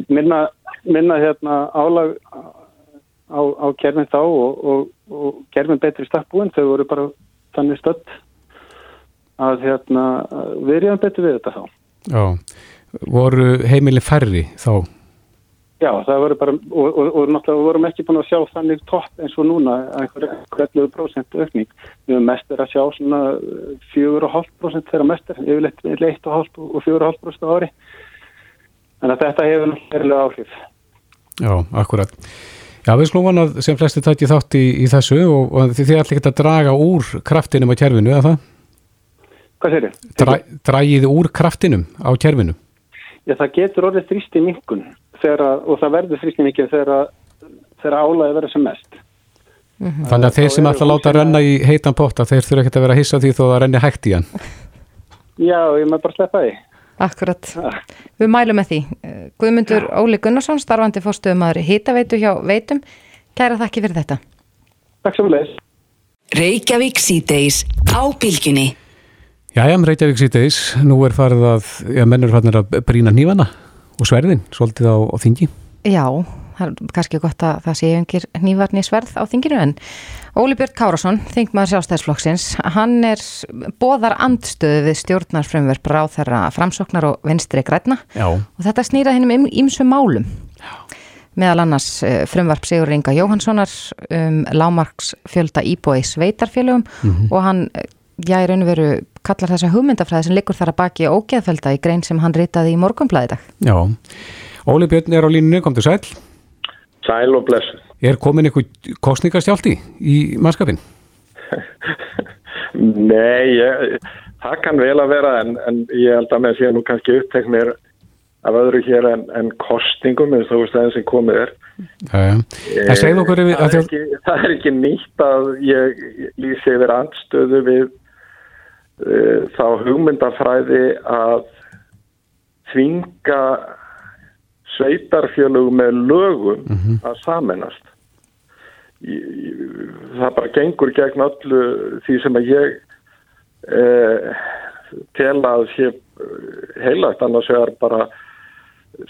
[0.10, 0.42] minna,
[0.86, 6.88] minna hérna álag á, á kerfin þá og, og, og kerfin betri stakkbúin, þau voru
[6.90, 7.08] bara
[7.58, 8.18] þannig stödd
[9.42, 10.06] að hérna,
[10.62, 11.64] við erum betur við þetta þá.
[12.12, 12.24] Já,
[13.10, 14.84] voru heimilin færri þá?
[15.82, 19.24] Já, það voru bara, og, og, og náttúrulega vorum ekki búin að sjá þannig topp
[19.24, 21.72] eins og núna, einhver 11% aukning.
[22.06, 23.22] Við höfum mest er að sjá svona
[23.96, 27.72] 4,5% þegar mest er, yfirleitt 1,5% og 4,5% á ári.
[29.02, 30.56] Þannig að þetta hefur náttúrulega áhrif.
[31.42, 32.16] Já, akkurat.
[32.86, 36.18] Já, við slúum að sem flesti tætti þátt í, í þessu og, og þið ætla
[36.18, 38.42] ekki að draga úr kraftinum á kjærfinu, eða það?
[39.62, 40.18] Hvað segir þið?
[40.22, 42.54] Dra, dragið úr kraftinum á kjærfinu?
[43.26, 44.50] Já, það getur orðið þrýsti
[45.22, 47.08] minkun og það verður þrýsti minkun þegar,
[47.84, 49.00] álæði verður sem mest.
[49.82, 50.10] Mm -hmm.
[50.10, 52.82] Þannig að þeir sem ætla að láta renna í heitan potta, þeir þurfa ekki að
[52.82, 54.28] vera að hissa því þó að renni hægt í hann.
[55.42, 56.52] Já, ég maður bara sleppa því.
[57.02, 57.54] Akkurat.
[57.56, 57.72] Ja.
[58.20, 58.80] Við mælum með því.
[59.42, 60.02] Guðmundur ja.
[60.02, 62.82] Óli Gunnarsson, starfandi fórstuðumæður Hítaveitu hjá Veitum.
[63.34, 64.20] Kæra þakki fyrir þetta.
[65.02, 65.50] Takk sem leis.
[66.38, 68.76] Reykjavík síðdeis á bylginni.
[69.58, 70.62] Jæja, Reykjavík síðdeis.
[70.86, 73.50] Nú er farið að, já, mennur fannir að brína nývana
[74.00, 75.48] og sverðin, svolítið á, á þingi.
[75.88, 76.06] Já,
[76.58, 79.74] það er kannski gott að það sé yngir nývarni sverð á þinginu en
[80.40, 83.22] Óli Björn Kárasson, þingmaður sjálfstæðisflokksins, hann er
[83.82, 88.30] bóðar andstöðu við stjórnarfrömmverð brá þeirra framsóknar og venstri græna Já.
[88.32, 90.28] og þetta snýra hennum ímsu málum.
[90.62, 90.74] Já.
[91.40, 91.88] Meðal annars
[92.28, 93.72] frumvarp Sigur Inga Jóhanssonar
[94.12, 97.32] um lámarks fjölda íbói sveitarfélögum mm -hmm.
[97.32, 97.70] og hann,
[98.28, 98.88] já, í raun og veru
[99.26, 102.80] kallar þessa hugmyndafræði sem liggur þar að baki ógeðfelda í grein sem hann ritaði í
[102.82, 103.52] morgunblæði dag.
[103.66, 103.78] Já,
[104.70, 106.02] Óli Björn er á línunni, kom til sæl.
[107.06, 107.80] Sæl og blessu.
[108.02, 110.80] Er komin eitthvað kostningastjálti í mannskapin?
[113.12, 113.96] Nei, ég,
[114.42, 117.74] það kann vel að vera en, en ég held að með sé nú kannski uppteknir
[118.42, 121.52] af öðru hér en, en kostningum eins og það sem komið er.
[122.10, 123.58] Það segð okkur yfir...
[123.60, 126.06] Það, það, það er ekki nýtt að ég
[126.42, 127.84] lýsi yfir andstöðu við
[129.00, 131.46] þá hugmyndafræði að
[132.72, 133.44] þvinga
[134.76, 137.00] sveitarfjölug með lögum mm -hmm.
[137.04, 137.86] að samennast.
[139.02, 141.62] Það bara gengur gegn öllu
[142.06, 142.76] því sem að ég
[143.68, 144.44] eh,
[145.18, 145.92] tel að sé
[146.84, 148.08] heilagt annars er bara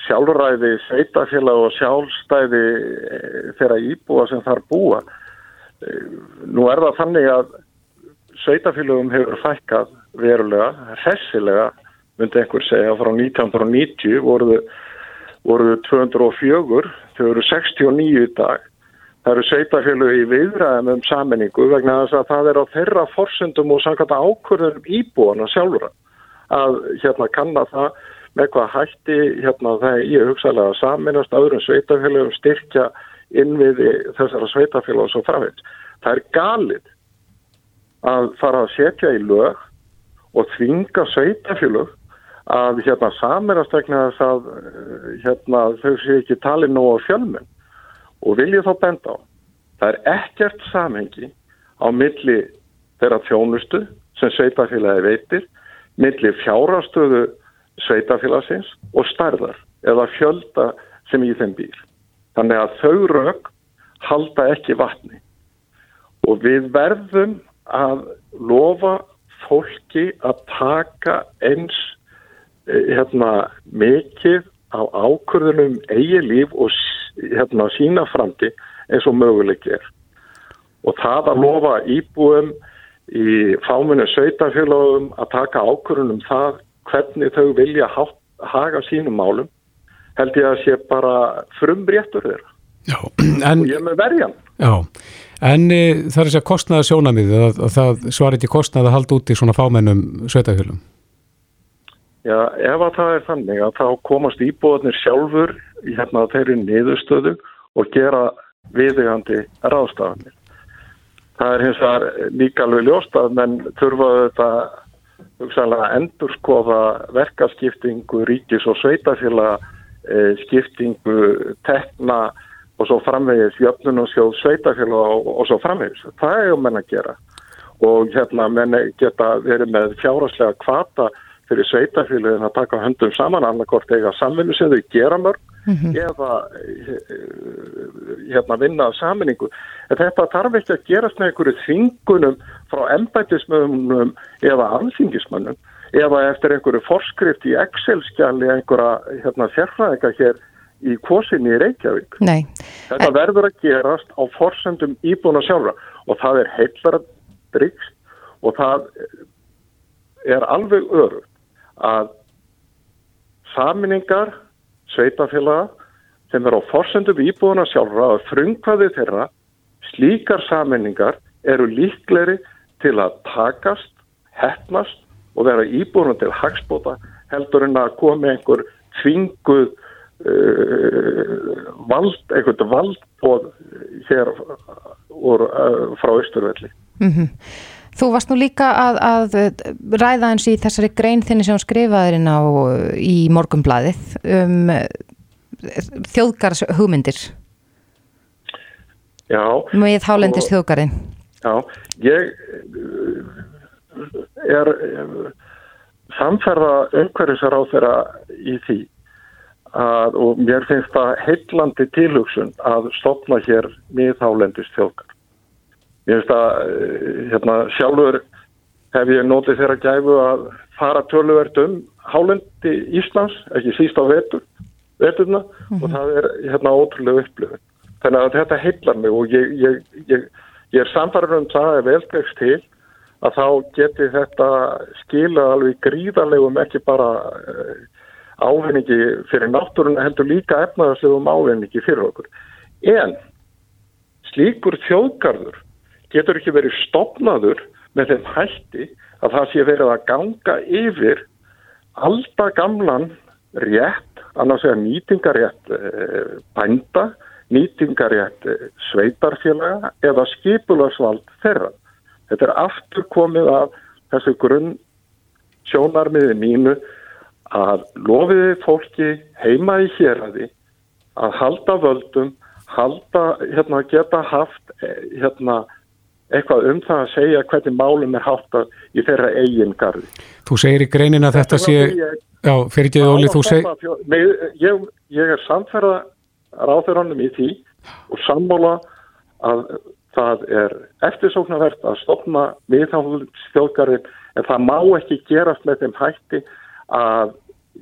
[0.06, 2.64] sjálfræði sveitafélag og sjálfstæði
[3.60, 5.02] þeirra íbúa sem þar búa.
[6.46, 7.56] Nú er það þannig að
[8.46, 10.72] sveitafélagum hefur fækkað verulega,
[11.04, 11.70] hressilega,
[12.20, 14.62] myndi einhver segja, frá 1990 voruðu
[15.48, 18.68] voru 204, þau eru 69 í dag.
[19.22, 23.74] Það eru sveitafélög í viðræðum um sammenningu vegna þess að það er á þeirra forsendum
[23.76, 25.92] og samkvæmt ákvörðunum íbúana sjálfur
[26.52, 28.00] að hérna kanna það
[28.40, 32.88] með hvað hætti hérna það ég hugsaðlega að saminast öðrum sveitafélögum styrkja
[33.44, 35.62] innviði þessara sveitafélög og svo framvegð.
[36.02, 36.92] Það er galið
[38.08, 39.60] að fara að setja í lög
[40.38, 41.92] og þvinga sveitafélög
[42.52, 47.48] að hérna samirast að eh, hérna þau sé ekki talið nú á fjölmenn
[48.22, 49.18] og viljið þá benda á.
[49.82, 51.30] Það er ekkert samhengi
[51.82, 52.40] á milli
[53.02, 53.86] þeirra þjónustu
[54.20, 55.46] sem sveitafélagi veitir,
[55.98, 57.28] milli fjárastöðu
[57.86, 60.72] sveitafélagsins og starðar eða fjölda
[61.10, 61.78] sem í þeim býr.
[62.38, 63.50] Þannig að þau rauk
[64.06, 65.22] halda ekki vatni
[66.30, 67.40] og við verðum
[67.74, 68.06] að
[68.40, 69.00] lofa
[69.48, 71.76] fólki að taka eins
[72.70, 76.70] Eh, hérna, mikið á ákvörðunum eigi líf og
[77.18, 78.52] hérna, sína framti
[78.92, 79.82] eins og möguleik er.
[80.86, 82.52] Og það að lofa íbúum
[83.18, 87.90] í fáminu sveitafélagum að taka ákvörðunum það hvernig þau vilja
[88.54, 89.50] haga sínum málum
[90.20, 91.16] held ég að sé bara
[91.58, 92.56] frumréttur þeirra.
[92.86, 93.00] Já,
[93.50, 93.66] en...
[93.66, 94.38] Og ég með verjan.
[94.62, 94.74] Já,
[95.42, 95.82] en e,
[96.14, 99.32] það er þess að kostnaða sjónamið að, að það svarir ekki kostnaða að halda út
[99.34, 100.82] í svona fámennum sveitafélagum.
[102.22, 105.56] Já, ef að það er þannig að þá komast íbúðanir sjálfur
[105.90, 107.34] í hérna þeirri niðurstöðu
[107.74, 108.28] og gera
[108.78, 110.36] viðegandi ráðstafanir.
[111.42, 112.06] Það er hins vegar
[112.38, 114.50] líka alveg ljóst að menn þurfaðu þetta
[115.42, 116.82] hugsanlega endurskoða
[117.18, 119.66] verkaskiptingu, ríkis og sveitafélag,
[120.06, 122.20] e, skiptingu, tekna
[122.82, 126.06] og svo framvegis jöfnun og sjóð sveitafélag og, og svo framvegis.
[126.22, 127.18] Það er um menn að gera
[127.82, 131.10] og hérna menn geta verið með fjáraslega kvata
[131.50, 135.94] fyrir sveitafélagin að taka höndum saman annarkort eiga samvinnu sem þau gera mörg mm -hmm.
[136.06, 136.32] eða
[138.34, 139.50] hérna vinna saminningu.
[139.90, 142.38] En þetta þarf ekki að gerast með einhverju þingunum
[142.72, 145.58] frá embætismöðunum eða alþingismönnum
[145.94, 150.36] eða eftir einhverju forskrift í Excel-skjali einhverja hérna, sérfræðinga hér
[150.82, 152.20] í kvosinni í Reykjavík.
[152.26, 152.46] Nei.
[152.90, 153.18] Þetta en...
[153.18, 155.76] verður að gerast á forsendum íbúna sjálfra
[156.08, 157.02] og það er heillara
[157.56, 157.94] drikst
[158.42, 158.88] og það
[160.26, 161.22] er alveg öru
[161.82, 162.10] að
[163.56, 164.34] saminningar
[164.96, 165.70] sveitafélaga
[166.32, 169.28] sem er á forsendum íbúðuna sjálfra að frungvaði þeirra
[169.92, 172.38] slíkar saminningar eru líkleri
[172.82, 173.92] til að takast,
[174.38, 175.02] hefnast
[175.36, 176.98] og vera íbúðuna til hagspóta
[177.34, 178.64] heldur en að komi einhver
[179.02, 179.72] tvinguð
[181.92, 183.52] vald, einhvern valdbóð
[184.10, 184.32] hér
[185.10, 186.72] úr, uh, frá Östurvelli.
[187.00, 187.30] Mm -hmm.
[187.92, 189.30] Þú varst nú líka að, að
[190.00, 192.40] ræða eins í þessari grein þinni sem skrifaðurinn á
[192.96, 194.72] í morgumblaðið um
[196.14, 197.20] þjóðgars hugmyndir.
[199.32, 199.44] Já.
[199.74, 200.92] Með hálendis þjóðgarinn.
[201.42, 201.54] Já,
[202.04, 202.34] ég
[204.50, 204.72] er
[206.18, 207.94] samferða umhverfisar á þeirra
[208.40, 208.78] í því
[209.78, 215.08] að, og mér finnst það heillandi tilhugsun að stopna hér með hálendis þjóðgar.
[216.10, 218.20] Ég veist að eh, hérna, sjálfur
[218.96, 220.46] hef ég nótið þeirra gæfu að
[220.80, 221.80] fara töluvert um
[222.12, 224.44] hálendi Íslands, ekki síst á vetur,
[225.00, 225.84] veturna mm -hmm.
[225.84, 225.96] og mhm.
[225.96, 227.64] það er hérna ótrúlega upplifun.
[228.02, 230.28] Þannig að þetta heillar mig og ég, ég, ég,
[230.74, 232.62] ég er samfarið um það að velkvæmst til
[233.22, 234.48] að þá geti þetta
[235.04, 237.76] skila alveg gríðarlegum ekki bara uh,
[238.42, 239.00] ávinningi
[239.32, 242.30] fyrir náttúruna heldur líka efnaðarslegum ávinningi fyrir okkur.
[242.82, 243.16] En
[244.32, 245.60] slíkur þjóðgarður
[246.12, 247.62] getur ekki verið stopnaður
[247.98, 248.88] með þeim hætti
[249.22, 251.26] að það sé verið að ganga yfir
[252.08, 253.10] alltaf gamlan
[253.62, 255.80] rétt, annars er nýtingarétt e,
[256.56, 257.10] bænda,
[257.52, 258.56] nýtingarétt e,
[258.90, 261.72] sveitarfélaga eða skipularsvald þeirra.
[262.32, 263.76] Þetta er aftur komið af
[264.14, 264.74] þessu grunn
[265.68, 266.78] sjónarmiði mínu
[267.58, 269.12] að lofiði fólki
[269.42, 270.48] heima í héræði
[271.20, 272.34] að halda völdum,
[272.72, 275.62] halda, hérna, geta haft, e, hérna,
[276.32, 280.08] eitthvað um það að segja hvernig málum er háttað í þeirra eigin garði.
[280.48, 283.90] Þú segir í greinin að þetta sé, ég, já, fyrir ekki Óli, þú segir...
[284.62, 286.06] Ég, ég er samferða
[286.56, 287.50] ráðverðanum í því
[288.14, 288.78] og sammála
[289.48, 289.66] að
[290.16, 290.74] það er
[291.08, 294.10] eftirsóknarvert að stopna miðháðstjóðgarðin
[294.40, 296.42] en það má ekki gerast með þeim hætti
[296.92, 297.32] að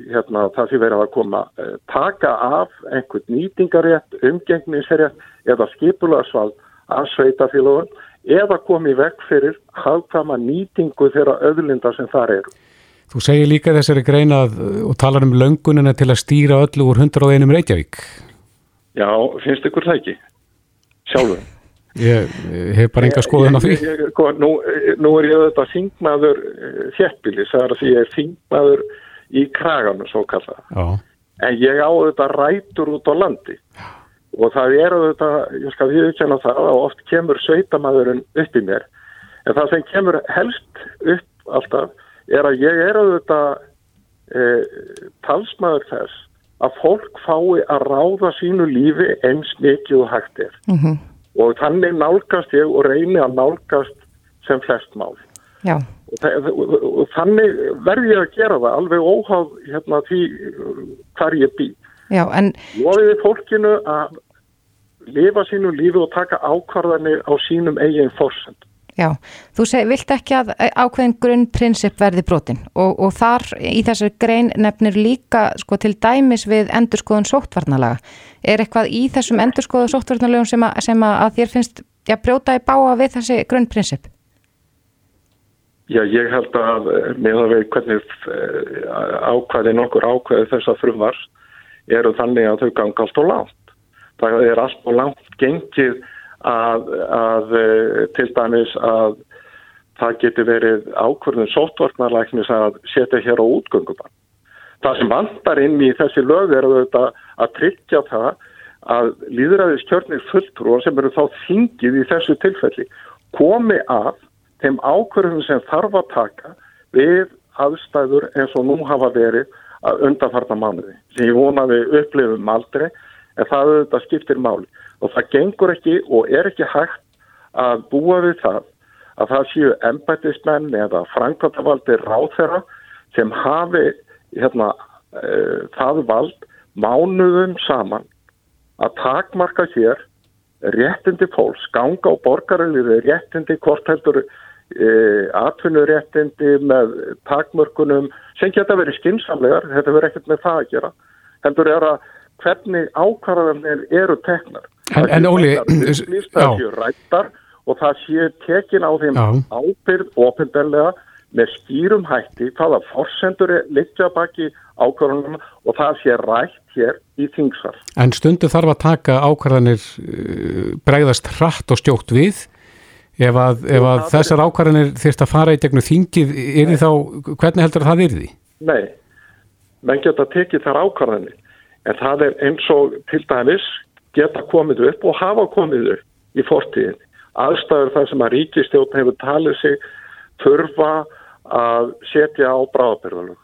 [0.10, 6.56] hérna, það sé verið að koma eh, taka af einhvern nýtingarétt, umgengnisrétt eða skipularsvald
[6.90, 7.92] að sveitafélagun
[8.30, 12.58] eða komið vekk fyrir hafðkama nýtingu þeirra öðlinda sem þar eru.
[13.10, 17.50] Þú segir líka þessari greinað og talar um löngunina til að stýra öllu úr 101
[17.50, 17.98] Reykjavík.
[19.00, 19.10] Já,
[19.46, 20.20] finnst ykkur það ekki?
[21.10, 21.42] Sjálfur.
[22.00, 23.74] Ég, ég hef bara enga skoðun á því.
[23.74, 24.50] Ég, ég, sko, nú,
[25.02, 28.84] nú er ég auðvitað þingmaður eh, þjættbílis, það er að því ég er þingmaður
[29.30, 30.58] í kraganu, svo kalla.
[30.76, 31.00] Já.
[31.48, 33.56] En ég á auðvitað rætur út á landi.
[33.78, 33.88] Já
[34.38, 38.86] og það er auðvitað, ég skal viðkjanna það og oft kemur sveitamæðurinn upp í mér
[39.48, 43.48] en það sem kemur helst upp alltaf er að ég er auðvitað
[44.30, 44.50] e,
[45.26, 46.26] talsmaður þess
[46.66, 50.98] að fólk fái að ráða sínu lífi eins mikið og hægt er mm -hmm.
[51.42, 53.98] og þannig nálgast ég og reyni að nálgast
[54.48, 55.16] sem flest mál
[55.64, 55.80] og, það,
[56.20, 60.24] og, þannig verð ég að gera það alveg óháð hérna, því
[61.20, 61.70] hvar ég bý
[62.10, 62.54] Já, en...
[62.82, 64.18] Lofiði fólkinu að
[65.14, 68.58] lifa sínu lífi og taka ákvarðanir á sínum eigin fórsend.
[69.00, 69.14] Já,
[69.56, 74.50] þú seg, vilt ekki að ákveðin grunnprinsip verði brotin og, og þar í þessu grein
[74.60, 78.02] nefnir líka sko, til dæmis við endurskoðun sóttvarnalaga.
[78.44, 82.98] Er eitthvað í þessum endurskoðu sóttvarnalögum sem, sem að þér finnst já, brjóta í báa
[83.00, 84.10] við þessi grunnprinsip?
[85.90, 88.84] Já, ég held að með að við hvernig eh,
[89.26, 91.24] ákvæði nokkur ákvæði þess að frumvars
[91.90, 93.74] eru þannig að þau ganga allt og látt.
[94.22, 95.98] Það er allt og langt gengið
[96.46, 96.86] að,
[97.18, 99.18] að eh, til dæmis að
[100.00, 104.14] það geti verið ákvörðun sóttvarnarlæknis að setja hér á útgöngubann.
[104.86, 107.10] Það sem vandar inn í þessi lög er að,
[107.42, 108.30] að tryggja það
[108.94, 112.86] að líðræðiskjörnir fulltrúar sem eru þá þingið í þessu tilfelli
[113.36, 114.16] komi af
[114.64, 116.56] þeim ákvörðun sem þarf að taka
[116.96, 117.28] við
[117.60, 119.48] aðstæður eins og nú hafa verið
[119.88, 122.88] að undanfarta mánuði sem ég vonaði upplifum aldrei
[123.40, 124.68] en það auðvitað skiptir máli.
[125.00, 127.06] Og það gengur ekki og er ekki hægt
[127.60, 128.60] að búa við það
[129.20, 132.62] að það séu embætismenn eða frangvöldavaldi ráþera
[133.16, 133.86] sem hafi
[134.38, 134.70] hérna,
[135.16, 136.48] uh, það vald
[136.80, 138.06] mánuðum saman
[138.84, 140.06] að takmarka hér
[140.76, 144.22] réttindi fólks, ganga á borgaraliði réttindi, hvort heldur
[145.40, 146.92] atvinnuréttindi með
[147.26, 150.92] takmörkunum sem geta verið skinsamlegar, þetta verður ekkert með það að gera
[151.48, 152.10] heldur er að
[152.44, 156.50] hvernig ákvarðanir eru teknar En, en Óli, já
[157.70, 159.28] og það sé tekin á þeim já.
[159.54, 160.94] ábyrð ofinberlega
[161.38, 164.50] með skýrum hætti hvaða forsendur er litja baki
[164.82, 167.78] ákvarðanum og það sé rætt hér í þingsar.
[168.02, 172.48] En stundu þarf að taka ákvarðanir uh, bregðast hratt og stjókt við
[173.20, 176.90] ef að, ef að þessar ákvarðanir þurft að fara í gegnum þingið, er því þá,
[177.34, 178.30] hvernig heldur það er því?
[178.70, 178.82] Nei,
[179.88, 181.38] menn geta tekið þar ákvarðanir
[181.90, 183.68] en það er eins og til dæmis
[184.18, 186.98] geta komið upp og hafa komið upp í fortíðin.
[187.40, 189.86] Aðstæður þar sem að ríkistjóðn hefur talið sig
[190.44, 190.94] þurfa
[191.60, 193.38] að setja á bráðabyrðalög.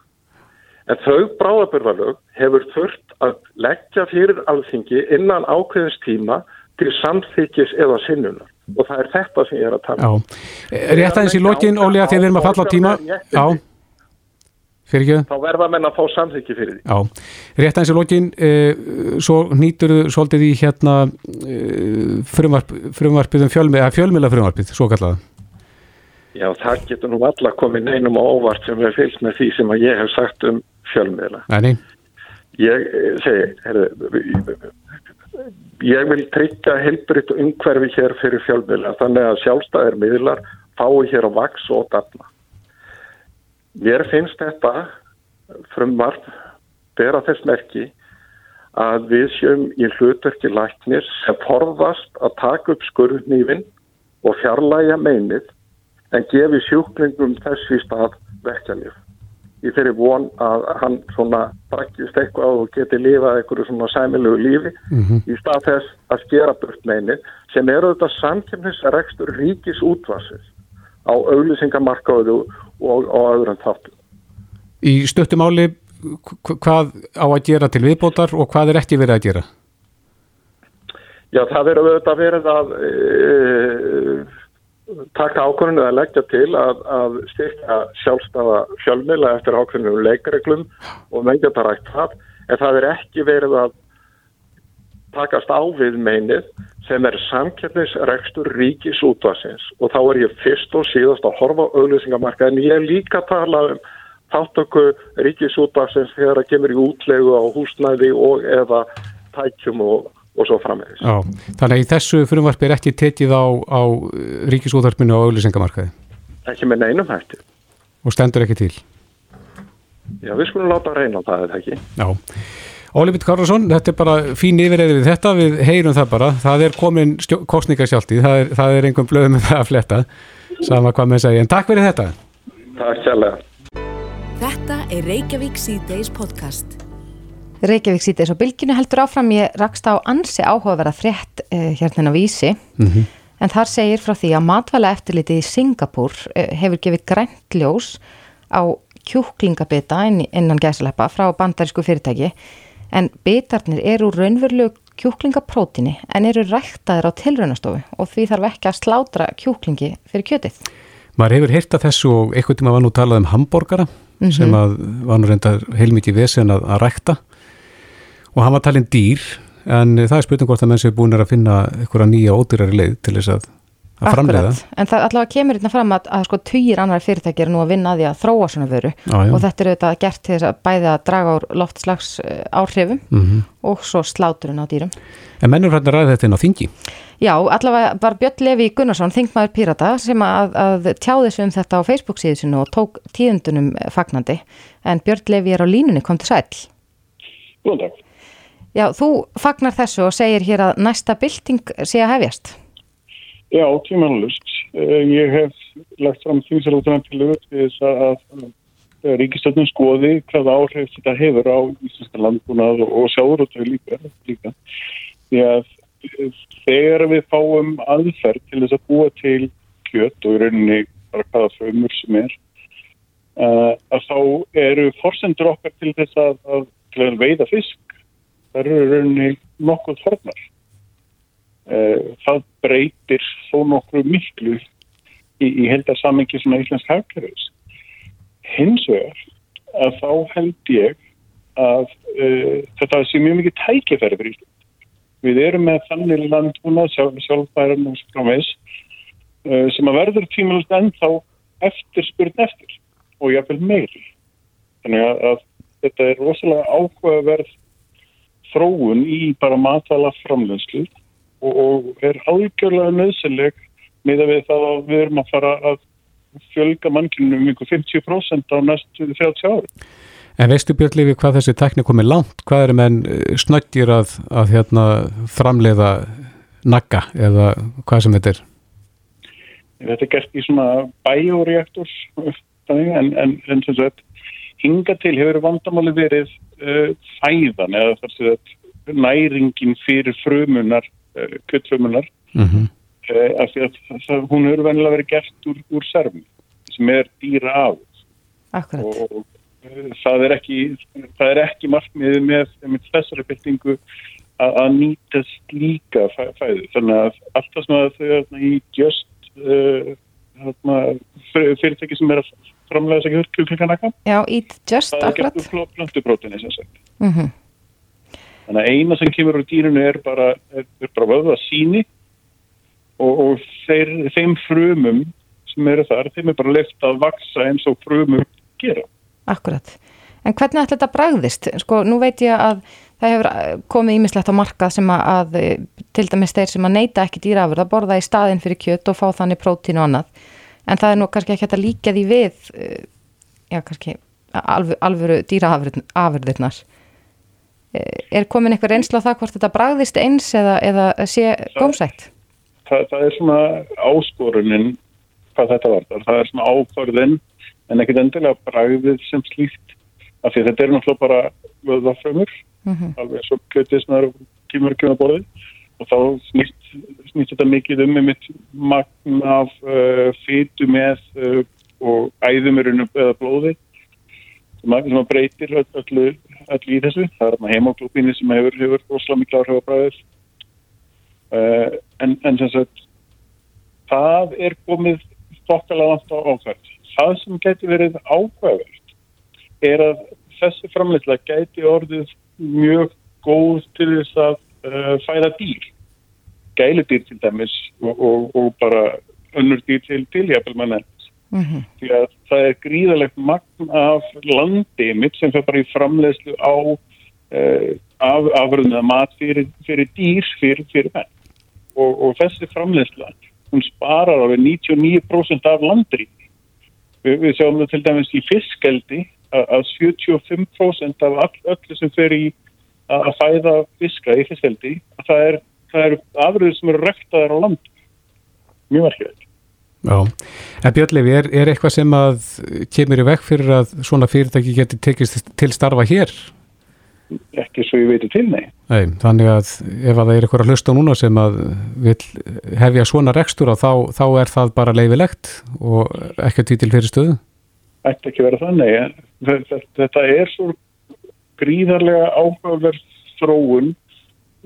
[0.92, 6.42] En þau bráðabyrðalög hefur þurft að leggja fyrir alþingi innan ákveðins tíma
[6.82, 8.52] til samþykis eða sinnunar.
[8.74, 10.10] Og það er þetta sem ég er að tala.
[10.10, 10.26] Um.
[10.74, 12.94] Rétt aðeins í lokin, Óli, að þið verðum að falla á tíma.
[13.30, 13.46] Já.
[14.86, 16.82] Þá verða menn að fá samþykki fyrir því.
[16.86, 17.24] Já,
[17.58, 18.84] rétt aðeins í lokin, eh,
[19.18, 25.18] svo nýtur þú svolítið í hérna eh, frumvarp, frumvarpið um fjölmila, fjölmila frumvarpið, svo kallaða.
[26.38, 29.76] Já, það getur nú alla komið neinum og óvart sem er fylgst með því sem
[29.82, 30.62] ég hef sagt um
[30.94, 31.42] fjölmiðla.
[31.66, 31.76] Nei.
[32.62, 33.90] Ég eh, segi, herru,
[35.86, 40.42] ég vil tryggja heilbritt umhverfi hér fyrir fjölmiðla þannig að sjálfstæðir miðlar
[40.80, 42.28] fái hér á vaks og dafna.
[43.84, 44.88] Mér finnst þetta
[45.76, 46.26] frumvarf
[46.96, 47.90] bera þess merki
[48.80, 53.64] að við sjöum í hlutverki læknir sem forðast að taka upp skurðnýfin
[54.28, 55.48] og fjarlæga meinið
[56.16, 58.16] en gefi sjúklingum þessi stað
[58.48, 59.05] verkefnið.
[59.66, 61.40] Ég fyrir von að hann svona
[61.74, 65.24] brakkist eitthvað og geti lifað einhverju svona sæmilegu lífi mm -hmm.
[65.26, 67.16] í stað þess að skera burt meini
[67.54, 70.48] sem eru þetta samkjöfnisrekstur ríkis útvarsins
[71.10, 72.46] á auðlýsingamarkaðu
[72.82, 73.94] og á öðrum þáttum.
[74.86, 75.74] Í stöttumáli
[76.44, 79.44] hvað á að gera til viðbótar og hvað er ekki verið að gera?
[81.34, 82.90] Já, það verður auðvitað verið að e,
[85.18, 90.68] taka ákvörðinu að leggja til að, að styrka sjálfstafa fjölmila eftir ákvörðinu leikreglum
[91.12, 92.14] og menn geta rægt það
[92.50, 93.76] en það er ekki verið að
[95.16, 96.48] takast á við meinið
[96.88, 102.50] sem er samkjörnisregstur ríkis útvarsins og þá er ég fyrst og síðast að horfa auðlýsingamarka
[102.52, 103.80] en ég er líka að tala um
[104.34, 104.86] þáttöku
[105.26, 108.84] ríkis útvarsins þegar það kemur í útlegu á húsnæði og eða
[109.38, 111.00] tækjum og og svo framvegis.
[111.00, 111.22] Já,
[111.60, 113.82] þannig að í þessu frumvarpi er ekki tekið á, á
[114.52, 115.94] ríkisúðarpinu og auðlisengamarkaði?
[116.52, 117.40] Ekki með neinum hætti.
[118.06, 118.72] Og stendur ekki til?
[120.22, 121.80] Já, við skulum láta að reyna á það, eða ekki.
[121.98, 122.08] Já.
[122.96, 126.78] Ólífitt Karlsson, þetta er bara fín yfirreðið við þetta, við heyrum það bara, það er
[126.80, 127.18] komin
[127.52, 130.00] kostningasjáltið, það er, það er einhvern blöð með það að fletta,
[130.70, 132.08] sama hvað með segja, en takk fyrir þetta.
[132.80, 133.84] Takk sjálflega.
[134.46, 136.85] Þetta er Reykjavík C-Days podcast.
[137.64, 142.14] Reykjavík sítið svo bylginu heldur áfram ég rakst á ansi áhugaverða frétt eh, hérna á
[142.14, 143.06] vísi mm -hmm.
[143.40, 148.00] en þar segir frá því að matvæla eftirliti í Singapúr eh, hefur gefið grænt ljós
[148.52, 152.34] á kjúklingabita inn, innan gæslepa frá bandarísku fyrirtæki
[152.92, 158.80] en bitarnir eru raunverulegu kjúklingaprótini en eru ræktaðir á tilraunastofu og því þarf ekki að
[158.80, 160.60] slátra kjúklingi fyrir kjötið.
[161.16, 164.32] Maður hefur heyrt að þessu og einhvern tíma var nú talað um hambúrgara mm -hmm.
[164.32, 167.18] sem að var nú reynda heilmikið vesen að, að rækta
[168.36, 169.24] og hann var talin dýr
[169.66, 172.98] en það er spurning hvort að menn séu búin að finna einhverja nýja ódýrari leið
[173.06, 173.46] til þess að,
[174.02, 174.52] að framleiða.
[174.78, 177.96] En það allavega kemur hérna fram að, að sko týjir annar fyrirtækir nú að vinna
[177.96, 179.16] að því að þróa svona vöru já.
[179.16, 183.00] og þetta er auðvitað gert til þess að bæði að draga úr loftslags eh, áhrifum
[183.00, 183.42] mm -hmm.
[183.72, 184.94] og svo sláturinn á dýrum.
[185.42, 186.70] En mennur hérna ræði þetta inn á þingi?
[187.24, 191.80] Já, allavega var Björn Levi Gunnarsson, þingmaður Pirata sem að, að tjáði sig um þetta
[191.80, 194.42] á Facebook síðu sinu og tók tíðundunum fagnandi
[194.84, 196.68] en Björn Levi er á línunni, kom til sæl.
[197.64, 198.02] Góðan dag.
[198.76, 199.10] Já, þú
[199.40, 202.56] fagnar þessu og segir hér að næsta bylting sé að hefjast.
[203.56, 204.52] Já, tímanlust.
[204.76, 205.54] Eh, ég hef
[206.04, 208.18] lagt fram þýmsalóttunan til þess að
[209.22, 214.52] ríkistöldun skoði hvað áhrif þetta hefur á íslenska landbúnað og sjáur og þau líka, líka.
[215.32, 215.64] Að
[216.10, 219.50] eh, þegar við fáum aðferð til þess að búa til
[219.92, 220.82] kjött og í rauninni
[221.16, 222.36] hvaða frömmur sem er
[223.40, 224.20] eh, að þá
[224.66, 226.68] eru forsendur okkar til þess að, að,
[227.06, 227.80] að veiða fisk
[228.56, 229.32] það eru rauninni
[229.68, 230.44] nokkuð hornar.
[231.66, 237.50] Eh, það breytir þó nokkru miklu í, í heldarsammingi svona íslensk hafkerfis.
[238.56, 239.24] Hins vegar
[239.76, 240.96] að þá held ég
[241.60, 244.52] að uh, þetta sé mjög mikið tækifæri fyrir Ísland.
[245.26, 248.50] Við erum með þannig landbúna sjálf, sjálfbærum og framvegs
[249.48, 251.12] uh, sem að verður tímalust ennþá
[251.66, 252.78] eftir spurn eftir
[253.24, 254.04] og jáfnveil meiri.
[254.84, 255.46] Þannig að, að
[255.86, 257.54] þetta er rosalega áhugaverð
[258.56, 260.86] þróun í bara matala framlegslu
[261.44, 263.60] og, og er algjörlega nöðsynleg
[264.06, 265.80] með að við það að við erum að fara að
[266.54, 269.70] fjölga mannkynum um ykkur 50% á næstu 30 ári.
[270.36, 272.42] En veistu Björn Lífi hvað þessi teknik komið langt?
[272.48, 274.86] Hvað eru menn eh, snöggir að, að hérna,
[275.32, 275.92] framleiða
[276.68, 277.54] nagga eða
[277.86, 278.42] hvað sem þetta er?
[279.86, 280.68] Þetta er gert í svona
[281.08, 281.96] bioreaktor
[282.74, 284.04] en, en, en sem sagt
[284.64, 286.32] hinga til hefur vandamáli verið
[287.20, 288.56] fæðan eða þar sem þetta
[288.94, 290.86] næringin fyrir frumunar,
[291.18, 292.68] uh, kuttfrumunar mm -hmm.
[293.10, 296.26] uh, af því að það, hún hefur venilega verið gert úr, úr serfum
[296.72, 297.78] sem er dýra af
[298.56, 298.84] Akkurat.
[298.86, 299.26] Og
[299.66, 300.60] uh, það er ekki
[301.18, 303.78] það er ekki markmiðið með, með þessari byltingu
[304.40, 306.68] að, að nýtast líka fæ, fæðu.
[306.74, 309.08] Þannig að allt það sem að þau í just
[309.44, 309.96] uh,
[311.34, 312.32] fyrirtæki sem er að
[312.72, 313.92] framlega þess að kjúklinganakka.
[314.08, 315.36] Já, eat just, akkurat.
[315.40, 316.80] Það er plöntuprótinni sem sagt.
[317.04, 317.34] Mm -hmm.
[318.46, 320.34] Þannig að eina sem kemur úr dýrunu er bara,
[320.96, 321.86] bara vöða síni
[323.00, 325.06] og, og þeir, þeim frumum
[325.54, 328.26] sem eru þar, þeim er bara left að vaksa eins og frumum
[328.62, 328.86] gera.
[329.26, 329.78] Akkurat.
[330.26, 331.50] En hvernig ætla þetta bragðist?
[331.62, 332.62] Sko, nú veit ég að
[333.02, 333.28] það hefur
[333.68, 335.36] komið ímislegt á markað sem að, að
[335.94, 338.98] til dæmis þeir sem að neyta ekki dýrafur að borða í staðin fyrir kjött og
[338.98, 340.26] fá þannig prótín og annað
[340.66, 342.82] en það er nú kannski ekki hægt að líka því við eh,
[343.54, 343.98] já kannski
[344.36, 346.58] alvöru, alvöru dýraafurðirnar
[347.76, 352.10] eh, er komin eitthvað reynsla á það hvort þetta bragðist eins eða, eða sé gómsætt?
[352.66, 353.40] Það, það er svona
[353.92, 354.68] áskorunin
[355.36, 357.18] hvað þetta var, það er svona áförðin
[357.70, 359.76] en ekkert endilega bragðið sem slíkt
[360.26, 361.20] af því þetta er náttúrulega bara
[361.66, 362.32] vöðafrömmur
[362.66, 362.94] mm -hmm.
[363.02, 364.12] alveg svo kjötið sem það er
[364.52, 365.26] tímur með borðið
[365.80, 365.98] og þá
[366.32, 366.65] snýst,
[367.12, 371.42] snýst þetta mikið um með mitt magn af uh, fytu með uh,
[371.86, 373.56] og æðumurinn eða blóði
[374.62, 376.06] sem að, breytir öllu,
[376.50, 377.06] öllu í þessu.
[377.20, 380.00] Það er hemoglóbíni sem hefur, hefur rosalega miklu áhrif á bræðis
[381.36, 382.86] uh, en, en sem sagt
[383.92, 385.04] það er komið
[385.44, 386.74] stokkalega langt á ákvæmt.
[386.96, 388.96] Það sem getur verið ákvæmt
[389.66, 390.04] er að
[390.40, 392.12] þessi framleysla geti orðið
[392.42, 392.92] mjög
[393.26, 394.36] góð til þess að
[394.68, 395.72] uh, fæða dýr
[396.60, 398.84] gæludýr til dæmis og, og, og bara
[399.36, 400.84] önnur dýr til tilhjapil mann
[401.30, 401.62] mm -hmm.
[401.80, 406.56] því að það er gríðalegt magn af landi mitt sem fer bara í framlegslu á
[406.56, 411.12] uh, af, afröðna mat fyrir, fyrir dýr fyrir, fyrir menn.
[411.76, 413.12] Og, og þessi framlegsla
[413.52, 416.08] hún sparar á 99% af landri
[417.04, 419.02] við, við sjáum það til dæmis í fiskeldi
[419.36, 422.26] að 75% af all, öllu sem fer í
[422.92, 425.40] að fæða fiska í fiskeldi að það er,
[425.84, 425.98] er
[426.28, 427.72] afröður sem eru rektaðar á land
[428.74, 429.26] mjög verkefætt
[429.86, 430.00] Já,
[430.66, 432.16] en Björnlefi, er, er eitthvað sem að
[432.74, 436.10] kemur í vekk fyrir að svona fyrirtæki getur tekist til starfa hér?
[437.38, 438.48] Ekki svo ég veitir til, nei.
[438.72, 439.52] Nei, þannig að
[439.86, 441.38] ef að það er eitthvað að hlusta núna sem að
[441.86, 441.96] vil
[442.64, 445.94] hefja svona rekstur þá, þá er það bara leifilegt og
[446.26, 447.16] ekki til fyrir stöðu?
[447.86, 448.98] Ætti ekki vera þannig,
[449.78, 450.50] þetta er svo
[451.38, 452.82] gríðarlega áhugaverð
[453.20, 453.76] þróun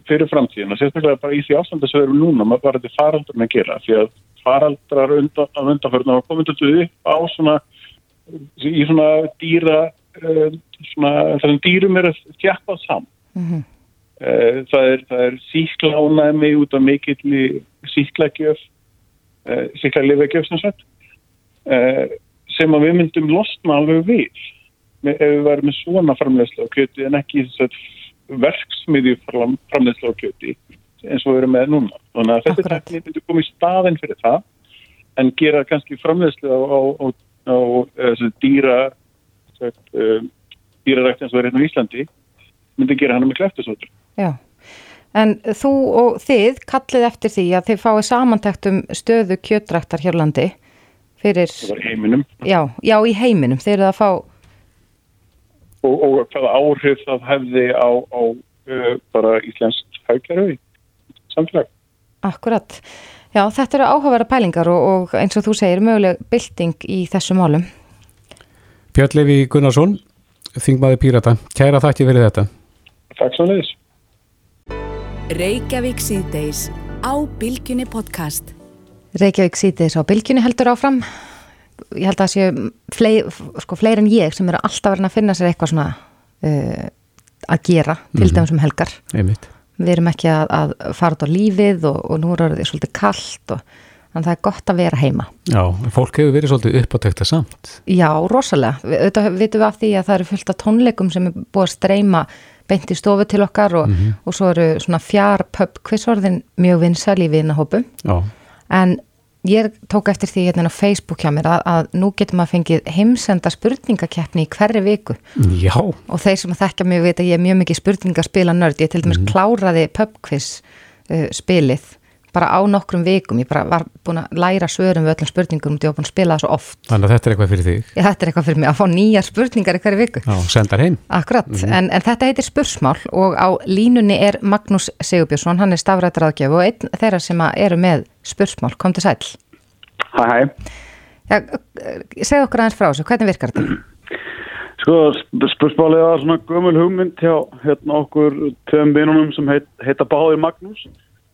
[0.07, 3.37] fyrir framtíðina, sérstaklega bara í því ástandi sem við erum núna, maður bara þetta faraldur
[3.37, 4.09] með að gera, því að
[4.43, 7.55] faraldrar undan, af undanförnum hafa komið til upp á svona
[8.61, 9.07] í svona
[9.41, 10.47] dýra uh,
[10.93, 13.63] svona, þannig dýrum er að tjappa saman mm -hmm.
[14.71, 17.61] það er, er síklánaði út af mikill
[17.93, 18.59] síklagjöf
[19.49, 20.85] uh, síklaglifegjöf sem sagt
[22.57, 24.39] sem að við myndum losna alveg við
[25.03, 27.45] ef við værum með svona framlegslega en ekki
[28.29, 30.55] verksmiðju framlegslega á kjöti
[31.07, 31.99] eins og við erum með núna.
[32.17, 34.39] Þannig að þessi tekník myndi komið í staðin fyrir það
[35.19, 36.79] en gera kannski framlegslega á, á,
[37.47, 37.57] á, á
[38.43, 38.79] dýra
[40.87, 42.05] dýrarækt eins og er hérna í Íslandi
[42.79, 43.91] myndi gera hann með kleftusótur.
[44.19, 44.33] Já.
[45.17, 50.17] En þú og þið kallið eftir því að þið fáið samantækt um stöðu kjötræktar hér
[50.19, 50.47] landi
[51.19, 51.49] fyrir...
[51.49, 52.25] Það var í heiminum.
[52.45, 53.61] Já, já, í heiminum.
[53.61, 54.09] Þeir eru að fá
[55.83, 60.57] og, og hvaða áhrif það hefði á, á uh, bara íslenskt haugkerfi
[61.33, 61.69] samfélag.
[62.25, 62.79] Akkurat.
[63.29, 67.37] Já, þetta eru áhugaverða pælingar og, og eins og þú segir möguleg bylting í þessu
[67.37, 67.65] málum.
[68.97, 69.99] Björnlefi Gunnarsson,
[70.57, 72.47] Þingmaði Pírata, kæra þakki fyrir þetta.
[73.19, 73.75] Takk svo leiðis.
[75.37, 76.67] Reykjavík síðdeis
[77.05, 78.55] á Bilginni podcast.
[79.21, 81.03] Reykjavík síðdeis á Bilginni heldur áfram
[81.95, 83.29] ég held að það séu fleir,
[83.65, 86.87] sko, fleir en ég sem eru alltaf verið að finna sér eitthvað svona uh,
[87.49, 88.35] að gera til mm -hmm.
[88.35, 89.49] dæmis um helgar Einmitt.
[89.77, 92.93] við erum ekki að, að fara út á lífið og, og nú er það svolítið
[92.93, 93.61] kallt og
[94.09, 95.63] þannig að það er gott að vera heima Já,
[95.93, 100.15] fólk hefur verið svolítið uppátækta samt Já, rosalega, auðvitað vitum við af því að það
[100.15, 102.23] eru fullt af tónleikum sem er búið að streyma
[102.69, 104.13] beint í stofu til okkar og, mm -hmm.
[104.25, 107.85] og svo eru svona fjár pub quizorðin mjög vinsal í vinahópum
[108.69, 108.99] en
[109.47, 112.89] ég tók eftir því hérna á Facebook hjá mér að, að nú getur maður fengið
[112.95, 115.15] heimsenda spurningakeppni í hverri viku.
[115.61, 115.77] Já.
[115.79, 119.03] og þeir sem þekkja mig veit að ég er mjög mikið spurningaspila nörd, ég til
[119.05, 120.59] dæmis mm kláraði pubquiz
[121.11, 121.95] uh, spilið
[122.33, 125.83] bara á nokkrum vikum, ég bara var búin að læra svörum við öllum spurningum og
[125.83, 126.79] ég var búin að spila það svo oft.
[126.89, 127.91] Þannig að þetta er eitthvað fyrir þig?
[127.95, 130.23] Já, þetta er eitthvað fyrir mig, að fá nýjar spurningar í hverju viku.
[130.25, 130.97] Já, sendar heim.
[131.07, 131.73] Akkurat, mm -hmm.
[131.77, 136.63] en, en þetta heitir spursmál og á línunni er Magnús Sigurbjörnsson, hann er stafrættraðgjöf og
[136.63, 139.17] einn þeirra sem eru með spursmál, kom til sæl.
[140.13, 140.47] Hæ, hæ.
[141.29, 141.41] Já,
[142.23, 143.77] segð okkur aðeins frá þessu, hvernig virkar þetta?
[144.79, 145.11] Sko,
[145.51, 147.99] spursmálið var svona gömul hugmynd hjá hérna,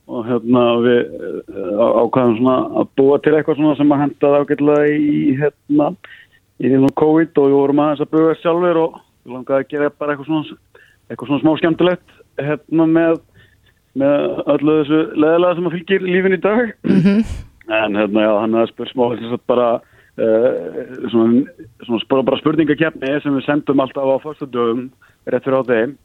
[0.06, 4.44] og hérna við eh, ákvæðum svona að búa til eitthvað svona sem að henda það
[4.44, 5.88] ágætlega í hérna
[6.62, 9.72] í því svona COVID og við vorum aðeins að buga sjálfur og við langaði að
[9.74, 13.18] gera bara eitthvað svona eitthvað svona smá skemmtilegt hérna með
[13.96, 17.20] með öllu þessu leðilega sem að fylgir lífin í dag mm -hmm.
[17.80, 19.70] en hérna já, hann er spursmál þess að bara
[20.20, 21.44] uh, svona,
[21.86, 24.90] svona bara spurningakefni sem við sendum alltaf á fyrstu dögum
[25.26, 25.98] rétt fyrir á þeim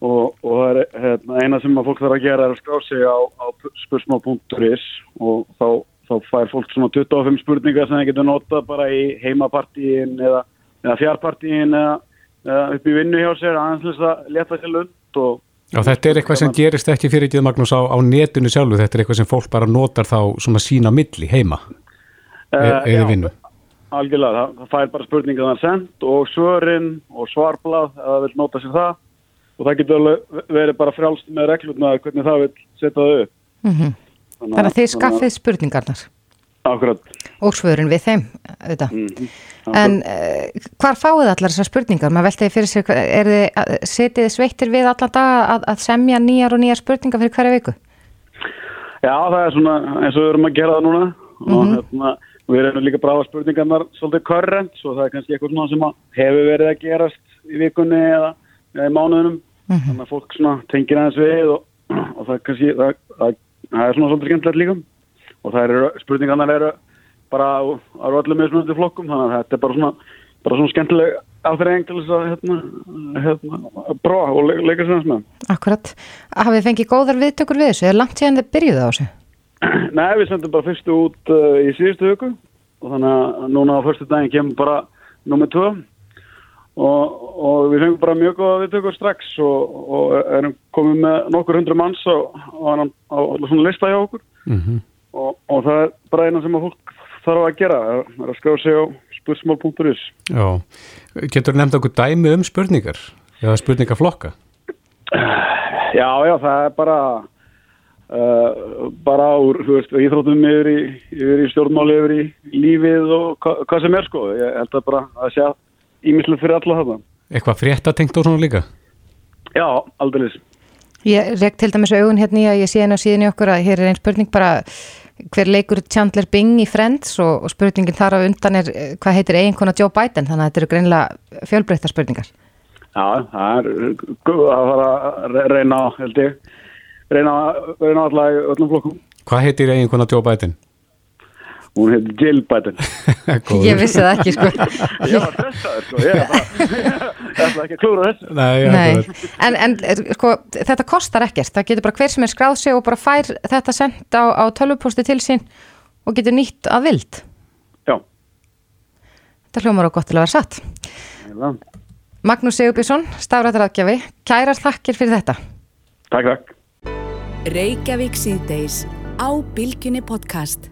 [0.00, 3.02] og, og er, hérna, eina sem að fólk þarf að gera er að skrá sig
[3.04, 3.46] á, á
[3.84, 4.86] spursmál.is
[5.20, 5.68] og þá,
[6.08, 10.46] þá fær fólk svona 25 spurningar sem það getur nota bara í heimapartíin eða,
[10.86, 11.98] eða fjárpartíin eða,
[12.48, 15.38] eða upp í vinnu hjá sér aðeins að leta sér lund og
[15.70, 18.96] Já, þetta er eitthvað sem gerist ekki fyrir ekki Magnús á, á netinu sjálfu, þetta
[18.96, 23.30] er eitthvað sem fólk bara notar þá svona sína milli heima uh, eða vinnu.
[23.94, 28.74] Algjörlega, það, fær bara spurningar þannig sendt og svörinn og svarblað, það vil nota sér
[28.74, 28.98] það
[29.60, 30.06] og það getur
[30.48, 33.32] verið bara frjálst með reglurna hvernig það vil setja það upp
[33.66, 33.92] mm -hmm.
[34.38, 36.06] þannig, þannig að þið skaffið spurningarnar
[36.70, 37.00] Akkurat
[37.40, 39.28] og svörin við þeim mm -hmm.
[39.82, 40.44] en uh,
[40.80, 42.12] hvar fáið allar þessar spurningar?
[42.12, 43.48] maður veltaði fyrir sig, er þið
[43.84, 47.72] setið sveittir við allar daga að, að semja nýjar og nýjar spurningar fyrir hverja viku?
[49.00, 51.54] Já, það er svona eins og við erum að gera það núna mm -hmm.
[51.54, 51.74] og mhm.
[51.76, 52.16] hérna,
[52.48, 55.82] við erum líka bráða spurningarnar svolítið korrent, svo það er kannski eitthvað sem
[56.16, 58.34] hefur verið að gerast í vikunni eða,
[58.74, 59.40] eða í mánuðunum
[59.70, 59.86] mm -hmm.
[59.86, 61.64] þannig að fólk tengir aðeins við og,
[62.16, 63.34] og það, kannski, það, það,
[63.70, 64.76] það er svona svolítið skemmtilegt líka.
[65.40, 66.70] Og það eru spurningarnar eru
[67.30, 67.64] bara á,
[68.10, 69.92] öllum meðsmunandi flokkum þannig að þetta er bara svona,
[70.44, 72.56] bara svona skemmtileg áþæri englis að hérna,
[73.24, 73.60] hérna,
[74.04, 75.22] prófa og le leika sér með.
[75.48, 75.94] Akkurat,
[76.36, 79.06] hafið fengið góðar viðtökur við þessu, er langt síðan þið byrjuði á þessu?
[79.98, 82.32] Nei, við sendum bara fyrstu út uh, í síðustu vöku
[82.80, 84.76] og þannig að núna á förstu daginn kemur bara
[85.28, 85.64] nummið 2
[86.80, 91.58] og, og við fengum bara mjög góða viðtökur strax og, og erum komið með nokkur
[91.60, 94.22] hundru manns á, á, á, á svona lista hjá okkur.
[94.46, 94.80] Mm -hmm.
[95.12, 98.38] og, og það er bara eina sem að fólk þarf að gera, það er að
[98.38, 98.84] skrá sig á
[99.20, 100.46] spursmál.is Já,
[101.32, 102.98] getur þú nefnt okkur dæmi um spurningar?
[103.42, 104.32] Eða spurningaflokka?
[105.94, 106.98] Já, já, það er bara
[108.14, 110.78] uh, bara úr, þú veist, íþróttum yfir í,
[111.12, 115.02] í stjórnmáli, yfir í lífið og hva, hvað sem er sko, ég held að bara
[115.18, 115.50] að segja
[116.06, 117.00] ímislega fyrir alla þetta.
[117.30, 118.64] Eitthvað fréttatengt og svona líka?
[119.54, 119.66] Já,
[120.02, 120.30] aldrei.
[121.08, 123.54] Ég reykt til dæmis augun hérna í að ég sé henni á síðan í okkur
[123.54, 124.50] að hér er einn spurning bara
[125.32, 129.16] hver leikur Chandler Bing í Friends og, og spurningin þar á undan er eh, hvað
[129.18, 132.30] heitir eiginkona Joe Biden þannig að þetta eru greinlega fjölbreytta spurningar.
[132.90, 133.92] Já, það er
[134.26, 136.56] guð að fara að reyna á, held ég,
[137.14, 137.34] reyna,
[137.78, 138.98] reyna allavega öllum flokkum.
[139.30, 140.56] Hvað heitir eiginkona Joe Biden?
[141.78, 142.78] Hún hefði Jill Biden
[143.68, 144.48] ég vissi það ekki sko.
[145.10, 146.02] Ég var stressaður sko.
[146.04, 146.34] Ég
[147.46, 148.30] ætla ekki að klúra þessu.
[148.36, 149.20] Nei.
[149.46, 149.76] En, en
[150.16, 151.52] sko þetta kostar ekkert.
[151.54, 154.44] Það getur bara hver sem er skráð sig og bara fær þetta sendt á, á
[154.56, 155.44] tölvuposti til sín
[156.08, 157.20] og getur nýtt að vild.
[157.88, 157.96] Já.
[159.48, 160.60] Þetta hljómar á gott til að vera satt.
[161.30, 161.54] Eða.
[162.26, 163.96] Magnús Sigurbjörnsson stafrættarafgjafi,
[164.28, 165.38] kærar þakkir fyrir þetta.
[166.10, 166.52] Takk, takk.
[167.48, 168.82] Reykjavík síðdeis
[169.16, 170.68] á Bilginni podcast